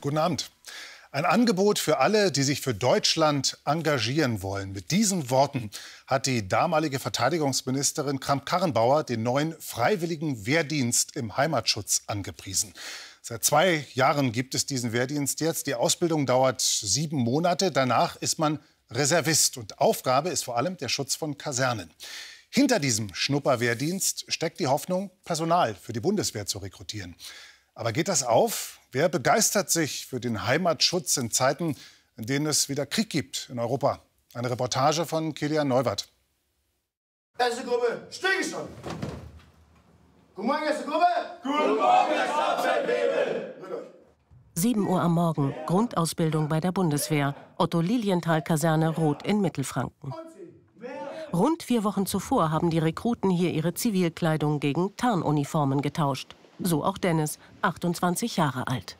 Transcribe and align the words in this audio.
Guten 0.00 0.18
Abend. 0.18 0.52
Ein 1.10 1.24
Angebot 1.24 1.80
für 1.80 1.98
alle, 1.98 2.30
die 2.30 2.44
sich 2.44 2.60
für 2.60 2.72
Deutschland 2.72 3.58
engagieren 3.64 4.42
wollen. 4.42 4.70
Mit 4.70 4.92
diesen 4.92 5.28
Worten 5.28 5.72
hat 6.06 6.26
die 6.26 6.46
damalige 6.46 7.00
Verteidigungsministerin 7.00 8.20
Kramp-Karrenbauer 8.20 9.02
den 9.02 9.24
neuen 9.24 9.60
freiwilligen 9.60 10.46
Wehrdienst 10.46 11.16
im 11.16 11.36
Heimatschutz 11.36 12.02
angepriesen. 12.06 12.74
Seit 13.22 13.42
zwei 13.42 13.88
Jahren 13.94 14.30
gibt 14.30 14.54
es 14.54 14.66
diesen 14.66 14.92
Wehrdienst 14.92 15.40
jetzt. 15.40 15.66
Die 15.66 15.74
Ausbildung 15.74 16.26
dauert 16.26 16.60
sieben 16.60 17.16
Monate. 17.16 17.72
Danach 17.72 18.14
ist 18.16 18.38
man 18.38 18.60
Reservist. 18.92 19.56
Und 19.56 19.80
Aufgabe 19.80 20.28
ist 20.28 20.44
vor 20.44 20.56
allem 20.56 20.76
der 20.76 20.88
Schutz 20.88 21.16
von 21.16 21.38
Kasernen. 21.38 21.90
Hinter 22.50 22.78
diesem 22.78 23.12
Schnupperwehrdienst 23.14 24.26
steckt 24.28 24.60
die 24.60 24.68
Hoffnung, 24.68 25.10
Personal 25.24 25.74
für 25.74 25.92
die 25.92 26.00
Bundeswehr 26.00 26.46
zu 26.46 26.58
rekrutieren. 26.58 27.16
Aber 27.74 27.92
geht 27.92 28.06
das 28.06 28.22
auf? 28.22 28.77
Wer 28.90 29.10
begeistert 29.10 29.70
sich 29.70 30.06
für 30.06 30.18
den 30.18 30.46
Heimatschutz 30.46 31.18
in 31.18 31.30
Zeiten, 31.30 31.76
in 32.16 32.24
denen 32.24 32.46
es 32.46 32.70
wieder 32.70 32.86
Krieg 32.86 33.10
gibt 33.10 33.50
in 33.50 33.58
Europa? 33.58 34.00
Eine 34.32 34.50
Reportage 34.50 35.04
von 35.04 35.34
Kilian 35.34 35.68
Neuwert. 35.68 36.08
Erste 37.38 37.64
Gruppe, 37.64 38.06
Stillstand. 38.10 38.70
Guten 40.34 40.48
Morgen, 40.48 40.64
erste 40.64 40.84
Gruppe. 40.84 41.04
Guten 41.42 41.76
Morgen, 41.76 42.12
Herr 42.12 42.28
Stabsfeldwebel. 42.28 43.54
7 44.54 44.88
Uhr 44.88 45.02
am 45.02 45.12
Morgen, 45.12 45.54
Grundausbildung 45.66 46.48
bei 46.48 46.60
der 46.60 46.72
Bundeswehr. 46.72 47.34
Otto 47.58 47.80
Lilienthal-Kaserne 47.80 48.88
Roth 48.88 49.22
in 49.22 49.42
Mittelfranken. 49.42 50.14
Rund 51.34 51.62
vier 51.62 51.84
Wochen 51.84 52.06
zuvor 52.06 52.50
haben 52.50 52.70
die 52.70 52.78
Rekruten 52.78 53.28
hier 53.28 53.52
ihre 53.52 53.74
Zivilkleidung 53.74 54.60
gegen 54.60 54.96
Tarnuniformen 54.96 55.82
getauscht. 55.82 56.34
So 56.60 56.84
auch 56.84 56.98
Dennis, 56.98 57.38
28 57.62 58.36
Jahre 58.36 58.66
alt. 58.66 58.96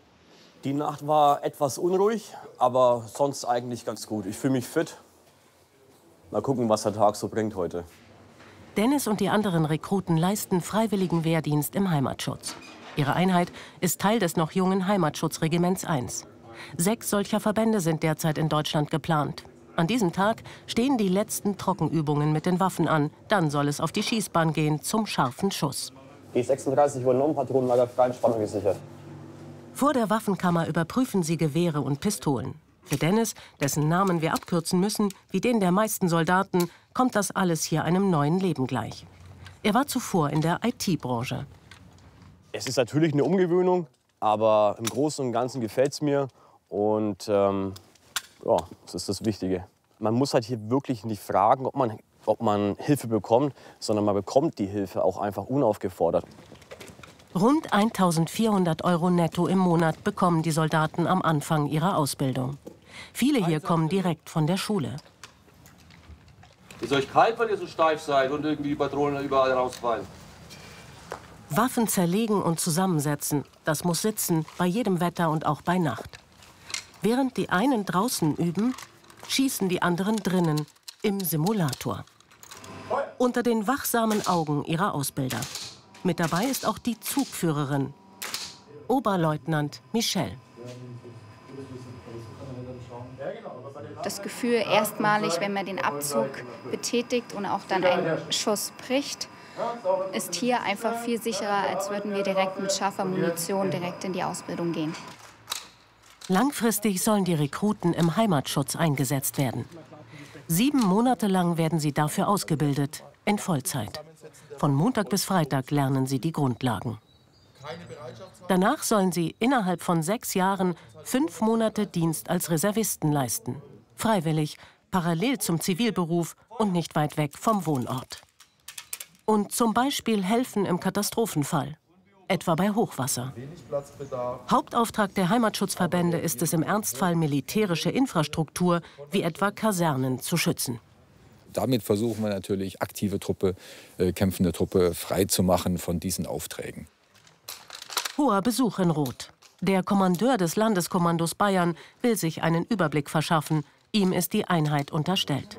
Die 0.64 0.72
Nacht 0.72 1.06
war 1.06 1.44
etwas 1.44 1.78
unruhig, 1.78 2.34
aber 2.58 3.04
sonst 3.14 3.44
eigentlich 3.44 3.84
ganz 3.84 4.06
gut. 4.06 4.26
Ich 4.26 4.36
fühle 4.36 4.54
mich 4.54 4.66
fit. 4.66 4.96
Mal 6.30 6.42
gucken, 6.42 6.68
was 6.68 6.82
der 6.82 6.92
Tag 6.92 7.16
so 7.16 7.28
bringt 7.28 7.54
heute. 7.54 7.84
Dennis 8.76 9.08
und 9.08 9.20
die 9.20 9.28
anderen 9.28 9.64
Rekruten 9.64 10.16
leisten 10.16 10.60
freiwilligen 10.60 11.24
Wehrdienst 11.24 11.74
im 11.74 11.90
Heimatschutz. 11.90 12.54
Ihre 12.96 13.14
Einheit 13.14 13.52
ist 13.80 14.00
Teil 14.00 14.18
des 14.18 14.36
noch 14.36 14.52
jungen 14.52 14.86
Heimatschutzregiments 14.86 15.84
1. 15.84 16.26
Sechs 16.76 17.10
solcher 17.10 17.40
Verbände 17.40 17.80
sind 17.80 18.02
derzeit 18.02 18.38
in 18.38 18.48
Deutschland 18.48 18.90
geplant. 18.90 19.44
An 19.76 19.86
diesem 19.86 20.12
Tag 20.12 20.42
stehen 20.66 20.98
die 20.98 21.08
letzten 21.08 21.56
Trockenübungen 21.56 22.32
mit 22.32 22.46
den 22.46 22.58
Waffen 22.58 22.88
an. 22.88 23.10
Dann 23.28 23.50
soll 23.50 23.68
es 23.68 23.80
auf 23.80 23.92
die 23.92 24.02
Schießbahn 24.02 24.52
gehen 24.52 24.82
zum 24.82 25.06
scharfen 25.06 25.52
Schuss. 25.52 25.92
Die 26.34 26.42
36 26.42 27.04
wurden 27.04 27.20
um 27.20 27.34
Patronenlager 27.34 27.86
freien 27.86 28.12
Spannung 28.12 28.40
gesichert. 28.40 28.76
Vor 29.72 29.92
der 29.92 30.10
Waffenkammer 30.10 30.66
überprüfen 30.66 31.22
sie 31.22 31.36
Gewehre 31.36 31.80
und 31.80 32.00
Pistolen. 32.00 32.54
Für 32.82 32.96
Dennis, 32.96 33.34
dessen 33.60 33.88
Namen 33.88 34.22
wir 34.22 34.32
abkürzen 34.32 34.80
müssen, 34.80 35.10
wie 35.30 35.40
den 35.40 35.60
der 35.60 35.72
meisten 35.72 36.08
Soldaten, 36.08 36.70
kommt 36.94 37.14
das 37.14 37.30
alles 37.30 37.62
hier 37.64 37.84
einem 37.84 38.10
neuen 38.10 38.40
Leben 38.40 38.66
gleich. 38.66 39.06
Er 39.62 39.74
war 39.74 39.86
zuvor 39.86 40.30
in 40.30 40.40
der 40.40 40.60
IT-Branche. 40.64 41.46
Es 42.52 42.66
ist 42.66 42.76
natürlich 42.76 43.12
eine 43.12 43.24
Umgewöhnung, 43.24 43.86
aber 44.20 44.76
im 44.78 44.86
Großen 44.86 45.24
und 45.24 45.32
Ganzen 45.32 45.60
gefällt 45.60 45.92
es 45.92 46.00
mir. 46.00 46.28
Und 46.68 47.28
ähm, 47.28 47.74
ja, 48.44 48.56
das 48.86 48.94
ist 48.94 49.08
das 49.08 49.24
Wichtige. 49.24 49.64
Man 49.98 50.14
muss 50.14 50.34
halt 50.34 50.44
hier 50.44 50.70
wirklich 50.70 51.04
nicht 51.04 51.22
fragen, 51.22 51.66
ob 51.66 51.76
man 51.76 51.98
ob 52.26 52.40
man 52.42 52.76
Hilfe 52.78 53.08
bekommt, 53.08 53.54
sondern 53.78 54.04
man 54.04 54.14
bekommt 54.14 54.58
die 54.58 54.66
Hilfe 54.66 55.04
auch 55.04 55.18
einfach 55.18 55.44
unaufgefordert. 55.44 56.24
Rund 57.34 57.72
1400 57.72 58.84
Euro 58.84 59.10
netto 59.10 59.46
im 59.46 59.58
Monat 59.58 60.02
bekommen 60.02 60.42
die 60.42 60.50
Soldaten 60.50 61.06
am 61.06 61.22
Anfang 61.22 61.66
ihrer 61.66 61.96
Ausbildung. 61.96 62.56
Viele 63.12 63.44
hier 63.44 63.60
kommen 63.60 63.88
direkt 63.88 64.30
von 64.30 64.46
der 64.46 64.56
Schule. 64.56 64.96
Ist 66.80 66.92
euch 66.92 67.10
kalt, 67.10 67.38
weil 67.38 67.50
ihr 67.50 67.56
so 67.56 67.66
steif 67.66 68.00
seid 68.00 68.30
und 68.30 68.44
irgendwie 68.44 68.70
die 68.70 68.74
Patronen 68.74 69.22
überall 69.24 69.52
rausfallen? 69.52 70.06
Waffen 71.50 71.88
zerlegen 71.88 72.42
und 72.42 72.60
zusammensetzen, 72.60 73.44
das 73.64 73.84
muss 73.84 74.02
sitzen, 74.02 74.44
bei 74.58 74.66
jedem 74.66 75.00
Wetter 75.00 75.30
und 75.30 75.46
auch 75.46 75.62
bei 75.62 75.78
Nacht. 75.78 76.18
Während 77.02 77.36
die 77.36 77.48
einen 77.50 77.84
draußen 77.84 78.36
üben, 78.36 78.74
schießen 79.28 79.68
die 79.68 79.82
anderen 79.82 80.16
drinnen 80.16 80.66
im 81.02 81.20
Simulator 81.20 82.04
unter 83.18 83.42
den 83.42 83.66
wachsamen 83.66 84.26
Augen 84.26 84.64
ihrer 84.64 84.94
Ausbilder. 84.94 85.40
Mit 86.02 86.20
dabei 86.20 86.44
ist 86.44 86.66
auch 86.66 86.78
die 86.78 86.98
Zugführerin, 86.98 87.92
Oberleutnant 88.88 89.80
Michelle. 89.92 90.36
Das 94.02 94.22
Gefühl 94.22 94.54
erstmalig, 94.54 95.40
wenn 95.40 95.52
man 95.52 95.66
den 95.66 95.78
Abzug 95.78 96.28
betätigt 96.70 97.32
und 97.34 97.46
auch 97.46 97.60
dann 97.68 97.84
ein 97.84 98.18
Schuss 98.30 98.72
bricht, 98.86 99.28
ist 100.12 100.34
hier 100.34 100.62
einfach 100.62 101.00
viel 101.00 101.20
sicherer, 101.20 101.68
als 101.68 101.90
würden 101.90 102.14
wir 102.14 102.22
direkt 102.22 102.60
mit 102.60 102.72
scharfer 102.72 103.04
Munition 103.04 103.70
direkt 103.70 104.04
in 104.04 104.12
die 104.12 104.22
Ausbildung 104.22 104.72
gehen. 104.72 104.94
Langfristig 106.28 107.02
sollen 107.02 107.24
die 107.24 107.34
Rekruten 107.34 107.92
im 107.92 108.16
Heimatschutz 108.16 108.76
eingesetzt 108.76 109.38
werden. 109.38 109.64
Sieben 110.50 110.80
Monate 110.80 111.26
lang 111.26 111.58
werden 111.58 111.78
sie 111.78 111.92
dafür 111.92 112.26
ausgebildet, 112.26 113.04
in 113.26 113.38
Vollzeit. 113.38 114.00
Von 114.56 114.74
Montag 114.74 115.10
bis 115.10 115.24
Freitag 115.24 115.70
lernen 115.70 116.06
sie 116.06 116.20
die 116.20 116.32
Grundlagen. 116.32 116.98
Danach 118.48 118.82
sollen 118.82 119.12
sie 119.12 119.36
innerhalb 119.38 119.82
von 119.82 120.02
sechs 120.02 120.32
Jahren 120.32 120.74
fünf 121.04 121.42
Monate 121.42 121.86
Dienst 121.86 122.30
als 122.30 122.50
Reservisten 122.50 123.12
leisten. 123.12 123.60
Freiwillig, 123.94 124.56
parallel 124.90 125.38
zum 125.38 125.60
Zivilberuf 125.60 126.34
und 126.48 126.72
nicht 126.72 126.96
weit 126.96 127.18
weg 127.18 127.36
vom 127.36 127.66
Wohnort. 127.66 128.22
Und 129.26 129.52
zum 129.52 129.74
Beispiel 129.74 130.24
helfen 130.24 130.64
im 130.64 130.80
Katastrophenfall, 130.80 131.76
etwa 132.28 132.54
bei 132.54 132.70
Hochwasser. 132.70 133.32
Hauptauftrag 134.50 135.14
der 135.14 135.28
Heimatschutzverbände 135.28 136.18
ist 136.18 136.42
es 136.42 136.52
im 136.52 136.62
Ernstfall, 136.62 137.16
militärische 137.16 137.90
Infrastruktur 137.90 138.80
wie 139.10 139.22
etwa 139.22 139.50
Kasernen 139.50 140.20
zu 140.20 140.36
schützen. 140.36 140.80
Damit 141.52 141.82
versuchen 141.82 142.22
wir 142.22 142.30
natürlich, 142.30 142.82
aktive 142.82 143.18
Truppe, 143.18 143.54
äh, 143.96 144.12
kämpfende 144.12 144.52
Truppe 144.52 144.94
freizumachen 144.94 145.78
von 145.78 145.98
diesen 145.98 146.26
Aufträgen. 146.26 146.86
Hoher 148.16 148.42
Besuch 148.42 148.78
in 148.78 148.90
Rot. 148.90 149.30
Der 149.60 149.82
Kommandeur 149.82 150.36
des 150.36 150.56
Landeskommandos 150.56 151.34
Bayern 151.34 151.76
will 152.02 152.16
sich 152.16 152.42
einen 152.42 152.64
Überblick 152.64 153.10
verschaffen. 153.10 153.64
Ihm 153.90 154.12
ist 154.12 154.32
die 154.32 154.44
Einheit 154.44 154.92
unterstellt. 154.92 155.58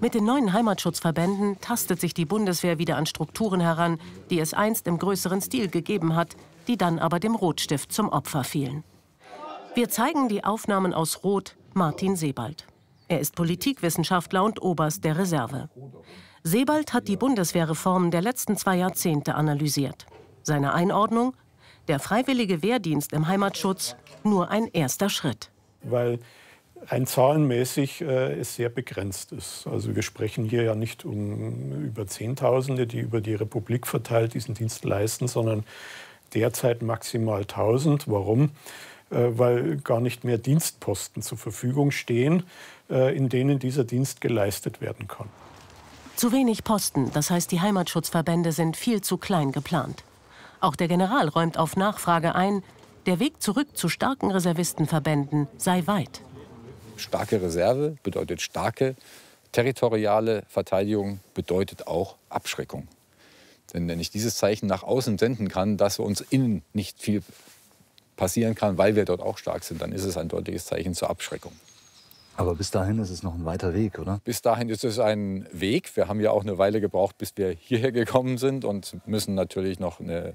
Mit 0.00 0.14
den 0.14 0.24
neuen 0.24 0.54
Heimatschutzverbänden 0.54 1.60
tastet 1.60 2.00
sich 2.00 2.14
die 2.14 2.24
Bundeswehr 2.24 2.78
wieder 2.78 2.96
an 2.96 3.04
Strukturen 3.04 3.60
heran, 3.60 3.98
die 4.30 4.40
es 4.40 4.54
einst 4.54 4.86
im 4.86 4.98
größeren 4.98 5.42
Stil 5.42 5.68
gegeben 5.68 6.16
hat, 6.16 6.36
die 6.68 6.78
dann 6.78 6.98
aber 6.98 7.20
dem 7.20 7.34
Rotstift 7.34 7.92
zum 7.92 8.08
Opfer 8.08 8.42
fielen. 8.42 8.82
Wir 9.74 9.90
zeigen 9.90 10.28
die 10.28 10.42
Aufnahmen 10.42 10.94
aus 10.94 11.22
Rot 11.22 11.56
Martin 11.74 12.16
Sebald. 12.16 12.66
Er 13.08 13.20
ist 13.20 13.34
Politikwissenschaftler 13.34 14.42
und 14.42 14.62
Oberst 14.62 15.04
der 15.04 15.18
Reserve. 15.18 15.68
Sebald 16.44 16.94
hat 16.94 17.06
die 17.06 17.18
Bundeswehrreformen 17.18 18.10
der 18.10 18.22
letzten 18.22 18.56
zwei 18.56 18.76
Jahrzehnte 18.76 19.34
analysiert. 19.34 20.06
Seine 20.42 20.72
Einordnung? 20.72 21.34
Der 21.88 21.98
freiwillige 21.98 22.62
Wehrdienst 22.62 23.12
im 23.12 23.28
Heimatschutz 23.28 23.96
nur 24.24 24.48
ein 24.48 24.66
erster 24.66 25.10
Schritt. 25.10 25.50
Weil 25.82 26.20
rein 26.86 27.06
zahlenmäßig 27.06 28.00
äh, 28.00 28.38
es 28.38 28.56
sehr 28.56 28.68
begrenzt 28.68 29.32
ist. 29.32 29.66
Also 29.66 29.94
wir 29.94 30.02
sprechen 30.02 30.44
hier 30.44 30.62
ja 30.62 30.74
nicht 30.74 31.04
um 31.04 31.84
über 31.84 32.06
Zehntausende, 32.06 32.86
die 32.86 33.00
über 33.00 33.20
die 33.20 33.34
Republik 33.34 33.86
verteilt 33.86 34.34
diesen 34.34 34.54
Dienst 34.54 34.84
leisten, 34.84 35.28
sondern 35.28 35.64
derzeit 36.34 36.82
maximal 36.82 37.42
1000. 37.42 38.08
Warum? 38.08 38.50
Äh, 39.10 39.38
weil 39.38 39.76
gar 39.78 40.00
nicht 40.00 40.24
mehr 40.24 40.38
Dienstposten 40.38 41.22
zur 41.22 41.36
Verfügung 41.36 41.90
stehen, 41.90 42.44
äh, 42.88 43.16
in 43.16 43.28
denen 43.28 43.58
dieser 43.58 43.84
Dienst 43.84 44.20
geleistet 44.20 44.80
werden 44.80 45.08
kann. 45.08 45.28
Zu 46.14 46.32
wenig 46.32 46.64
Posten, 46.64 47.10
das 47.12 47.30
heißt 47.30 47.50
die 47.50 47.60
Heimatschutzverbände 47.60 48.52
sind 48.52 48.76
viel 48.76 49.00
zu 49.00 49.16
klein 49.16 49.52
geplant. 49.52 50.04
Auch 50.60 50.76
der 50.76 50.86
General 50.86 51.28
räumt 51.28 51.58
auf 51.58 51.76
Nachfrage 51.76 52.34
ein, 52.34 52.62
der 53.06 53.18
Weg 53.18 53.40
zurück 53.42 53.68
zu 53.74 53.88
starken 53.88 54.30
Reservistenverbänden 54.30 55.48
sei 55.56 55.86
weit. 55.86 56.20
Starke 57.00 57.42
Reserve 57.42 57.96
bedeutet 58.02 58.40
starke 58.40 58.94
territoriale 59.52 60.44
Verteidigung, 60.48 61.20
bedeutet 61.34 61.86
auch 61.86 62.16
Abschreckung. 62.28 62.86
Denn 63.74 63.88
wenn 63.88 64.00
ich 64.00 64.10
dieses 64.10 64.36
Zeichen 64.36 64.66
nach 64.66 64.82
außen 64.82 65.18
senden 65.18 65.48
kann, 65.48 65.76
dass 65.76 65.98
uns 65.98 66.20
innen 66.20 66.62
nicht 66.72 67.00
viel 67.00 67.22
passieren 68.16 68.54
kann, 68.54 68.78
weil 68.78 68.96
wir 68.96 69.04
dort 69.04 69.20
auch 69.20 69.38
stark 69.38 69.64
sind, 69.64 69.80
dann 69.80 69.92
ist 69.92 70.04
es 70.04 70.16
ein 70.16 70.28
deutliches 70.28 70.66
Zeichen 70.66 70.94
zur 70.94 71.10
Abschreckung. 71.10 71.52
Aber 72.36 72.54
bis 72.54 72.70
dahin 72.70 72.98
ist 72.98 73.10
es 73.10 73.22
noch 73.22 73.34
ein 73.34 73.44
weiter 73.44 73.74
Weg, 73.74 73.98
oder? 73.98 74.20
Bis 74.24 74.40
dahin 74.40 74.70
ist 74.70 74.84
es 74.84 74.98
ein 74.98 75.46
Weg. 75.52 75.94
Wir 75.94 76.08
haben 76.08 76.20
ja 76.20 76.30
auch 76.30 76.42
eine 76.42 76.56
Weile 76.56 76.80
gebraucht, 76.80 77.18
bis 77.18 77.36
wir 77.36 77.50
hierher 77.50 77.92
gekommen 77.92 78.38
sind 78.38 78.64
und 78.64 78.96
müssen 79.06 79.34
natürlich 79.34 79.78
noch 79.78 80.00
eine, 80.00 80.34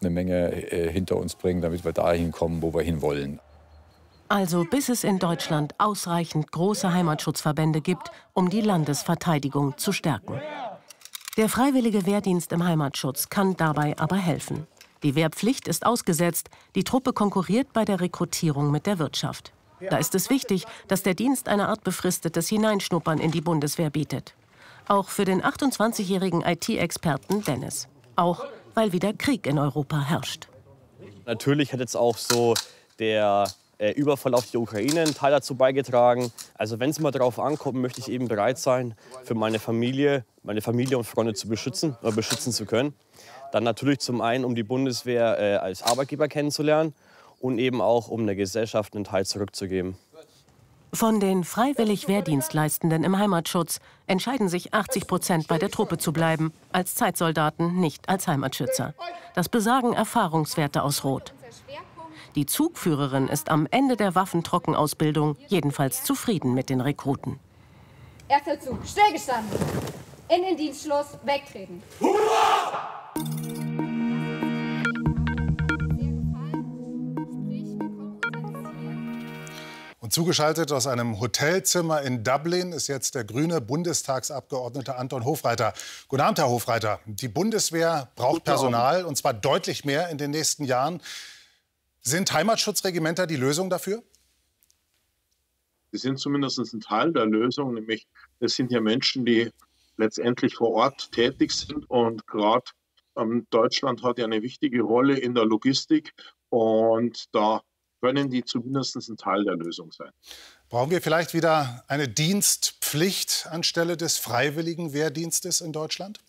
eine 0.00 0.10
Menge 0.10 0.70
äh, 0.70 0.92
hinter 0.92 1.16
uns 1.16 1.34
bringen, 1.34 1.60
damit 1.60 1.84
wir 1.84 1.92
dahin 1.92 2.30
kommen, 2.30 2.62
wo 2.62 2.72
wir 2.72 2.82
hinwollen. 2.82 3.40
Also 4.30 4.64
bis 4.64 4.88
es 4.88 5.02
in 5.02 5.18
Deutschland 5.18 5.74
ausreichend 5.78 6.52
große 6.52 6.92
Heimatschutzverbände 6.92 7.80
gibt, 7.80 8.12
um 8.32 8.48
die 8.48 8.60
Landesverteidigung 8.60 9.76
zu 9.76 9.90
stärken. 9.90 10.40
Der 11.36 11.48
freiwillige 11.48 12.06
Wehrdienst 12.06 12.52
im 12.52 12.64
Heimatschutz 12.64 13.28
kann 13.28 13.56
dabei 13.56 13.98
aber 13.98 14.14
helfen. 14.14 14.68
Die 15.02 15.16
Wehrpflicht 15.16 15.66
ist 15.66 15.84
ausgesetzt, 15.84 16.48
die 16.76 16.84
Truppe 16.84 17.12
konkurriert 17.12 17.72
bei 17.72 17.84
der 17.84 18.00
Rekrutierung 18.00 18.70
mit 18.70 18.86
der 18.86 19.00
Wirtschaft. 19.00 19.52
Da 19.90 19.96
ist 19.96 20.14
es 20.14 20.30
wichtig, 20.30 20.64
dass 20.86 21.02
der 21.02 21.14
Dienst 21.14 21.48
eine 21.48 21.66
Art 21.66 21.82
befristetes 21.82 22.48
Hineinschnuppern 22.48 23.18
in 23.18 23.32
die 23.32 23.40
Bundeswehr 23.40 23.90
bietet. 23.90 24.34
Auch 24.86 25.08
für 25.08 25.24
den 25.24 25.42
28-jährigen 25.42 26.42
IT-Experten 26.42 27.42
Dennis. 27.42 27.88
Auch 28.14 28.44
weil 28.74 28.92
wieder 28.92 29.12
Krieg 29.12 29.48
in 29.48 29.58
Europa 29.58 30.00
herrscht. 30.00 30.46
Natürlich 31.26 31.72
hat 31.72 31.80
jetzt 31.80 31.96
auch 31.96 32.16
so 32.16 32.54
der 33.00 33.50
äh, 33.80 33.92
Überfall 33.92 34.34
auf 34.34 34.50
die 34.50 34.58
Ukraine 34.58 35.00
einen 35.00 35.14
Teil 35.14 35.32
dazu 35.32 35.54
beigetragen. 35.54 36.30
Also 36.54 36.78
wenn 36.78 36.90
es 36.90 37.00
mal 37.00 37.10
darauf 37.10 37.38
ankommt, 37.40 37.78
möchte 37.78 38.00
ich 38.00 38.10
eben 38.10 38.28
bereit 38.28 38.58
sein, 38.58 38.94
für 39.24 39.34
meine 39.34 39.58
Familie, 39.58 40.24
meine 40.42 40.60
Familie 40.60 40.98
und 40.98 41.04
Freunde 41.04 41.34
zu 41.34 41.48
beschützen 41.48 41.96
oder 42.02 42.12
beschützen 42.12 42.52
zu 42.52 42.66
können. 42.66 42.94
Dann 43.52 43.64
natürlich 43.64 44.00
zum 44.00 44.20
einen, 44.20 44.44
um 44.44 44.54
die 44.54 44.62
Bundeswehr 44.62 45.38
äh, 45.38 45.56
als 45.56 45.82
Arbeitgeber 45.82 46.28
kennenzulernen 46.28 46.94
und 47.40 47.58
eben 47.58 47.80
auch, 47.80 48.08
um 48.08 48.26
der 48.26 48.36
Gesellschaft 48.36 48.94
einen 48.94 49.04
Teil 49.04 49.24
zurückzugeben. 49.24 49.96
Von 50.92 51.20
den 51.20 51.44
freiwillig 51.44 52.08
Wehrdienstleistenden 52.08 53.04
im 53.04 53.16
Heimatschutz 53.16 53.78
entscheiden 54.08 54.48
sich 54.48 54.74
80 54.74 55.06
Prozent 55.06 55.48
bei 55.48 55.56
der 55.56 55.70
Truppe 55.70 55.98
zu 55.98 56.12
bleiben, 56.12 56.52
als 56.72 56.96
Zeitsoldaten, 56.96 57.80
nicht 57.80 58.08
als 58.08 58.26
Heimatschützer. 58.26 58.94
Das 59.34 59.48
besagen 59.48 59.92
Erfahrungswerte 59.92 60.82
aus 60.82 61.04
Rot. 61.04 61.32
Die 62.36 62.46
Zugführerin 62.46 63.26
ist 63.26 63.50
am 63.50 63.66
Ende 63.70 63.96
der 63.96 64.14
Waffentrockenausbildung 64.14 65.36
jedenfalls 65.48 66.04
zufrieden 66.04 66.54
mit 66.54 66.70
den 66.70 66.80
Rekruten. 66.80 67.40
Erster 68.28 68.60
Zug, 68.60 68.78
stillgestanden. 68.86 69.58
In 70.28 70.42
den 70.42 70.56
Dienstschluss, 70.56 71.18
wegtreten. 71.24 71.82
Hurra! 71.98 73.00
Und 79.98 80.14
zugeschaltet 80.14 80.70
aus 80.70 80.86
einem 80.86 81.20
Hotelzimmer 81.20 82.02
in 82.02 82.22
Dublin 82.22 82.72
ist 82.72 82.86
jetzt 82.86 83.16
der 83.16 83.24
grüne 83.24 83.60
Bundestagsabgeordnete 83.60 84.96
Anton 84.96 85.24
Hofreiter. 85.24 85.72
Guten 86.06 86.22
Abend, 86.22 86.38
Herr 86.38 86.48
Hofreiter. 86.48 87.00
Die 87.06 87.28
Bundeswehr 87.28 88.08
braucht 88.14 88.44
Personal, 88.44 89.04
und 89.04 89.16
zwar 89.16 89.34
deutlich 89.34 89.84
mehr 89.84 90.08
in 90.08 90.18
den 90.18 90.30
nächsten 90.30 90.64
Jahren. 90.64 91.00
Sind 92.02 92.32
Heimatschutzregimenter 92.32 93.26
die 93.26 93.36
Lösung 93.36 93.70
dafür? 93.70 94.02
Sie 95.92 95.98
sind 95.98 96.18
zumindest 96.18 96.58
ein 96.58 96.80
Teil 96.80 97.12
der 97.12 97.26
Lösung, 97.26 97.74
nämlich 97.74 98.06
es 98.38 98.54
sind 98.54 98.70
ja 98.70 98.80
Menschen, 98.80 99.24
die 99.24 99.50
letztendlich 99.96 100.54
vor 100.54 100.70
Ort 100.70 101.12
tätig 101.12 101.52
sind 101.52 101.88
und 101.90 102.26
gerade 102.26 102.64
ähm, 103.16 103.46
Deutschland 103.50 104.02
hat 104.02 104.18
ja 104.18 104.24
eine 104.24 104.42
wichtige 104.42 104.82
Rolle 104.82 105.18
in 105.18 105.34
der 105.34 105.44
Logistik 105.44 106.14
und 106.48 107.34
da 107.34 107.62
können 108.00 108.30
die 108.30 108.44
zumindest 108.44 108.96
ein 108.96 109.16
Teil 109.16 109.44
der 109.44 109.56
Lösung 109.56 109.92
sein. 109.92 110.10
Brauchen 110.68 110.90
wir 110.90 111.02
vielleicht 111.02 111.34
wieder 111.34 111.84
eine 111.88 112.08
Dienstpflicht 112.08 113.48
anstelle 113.50 113.96
des 113.96 114.16
freiwilligen 114.16 114.92
Wehrdienstes 114.92 115.60
in 115.60 115.72
Deutschland? 115.72 116.20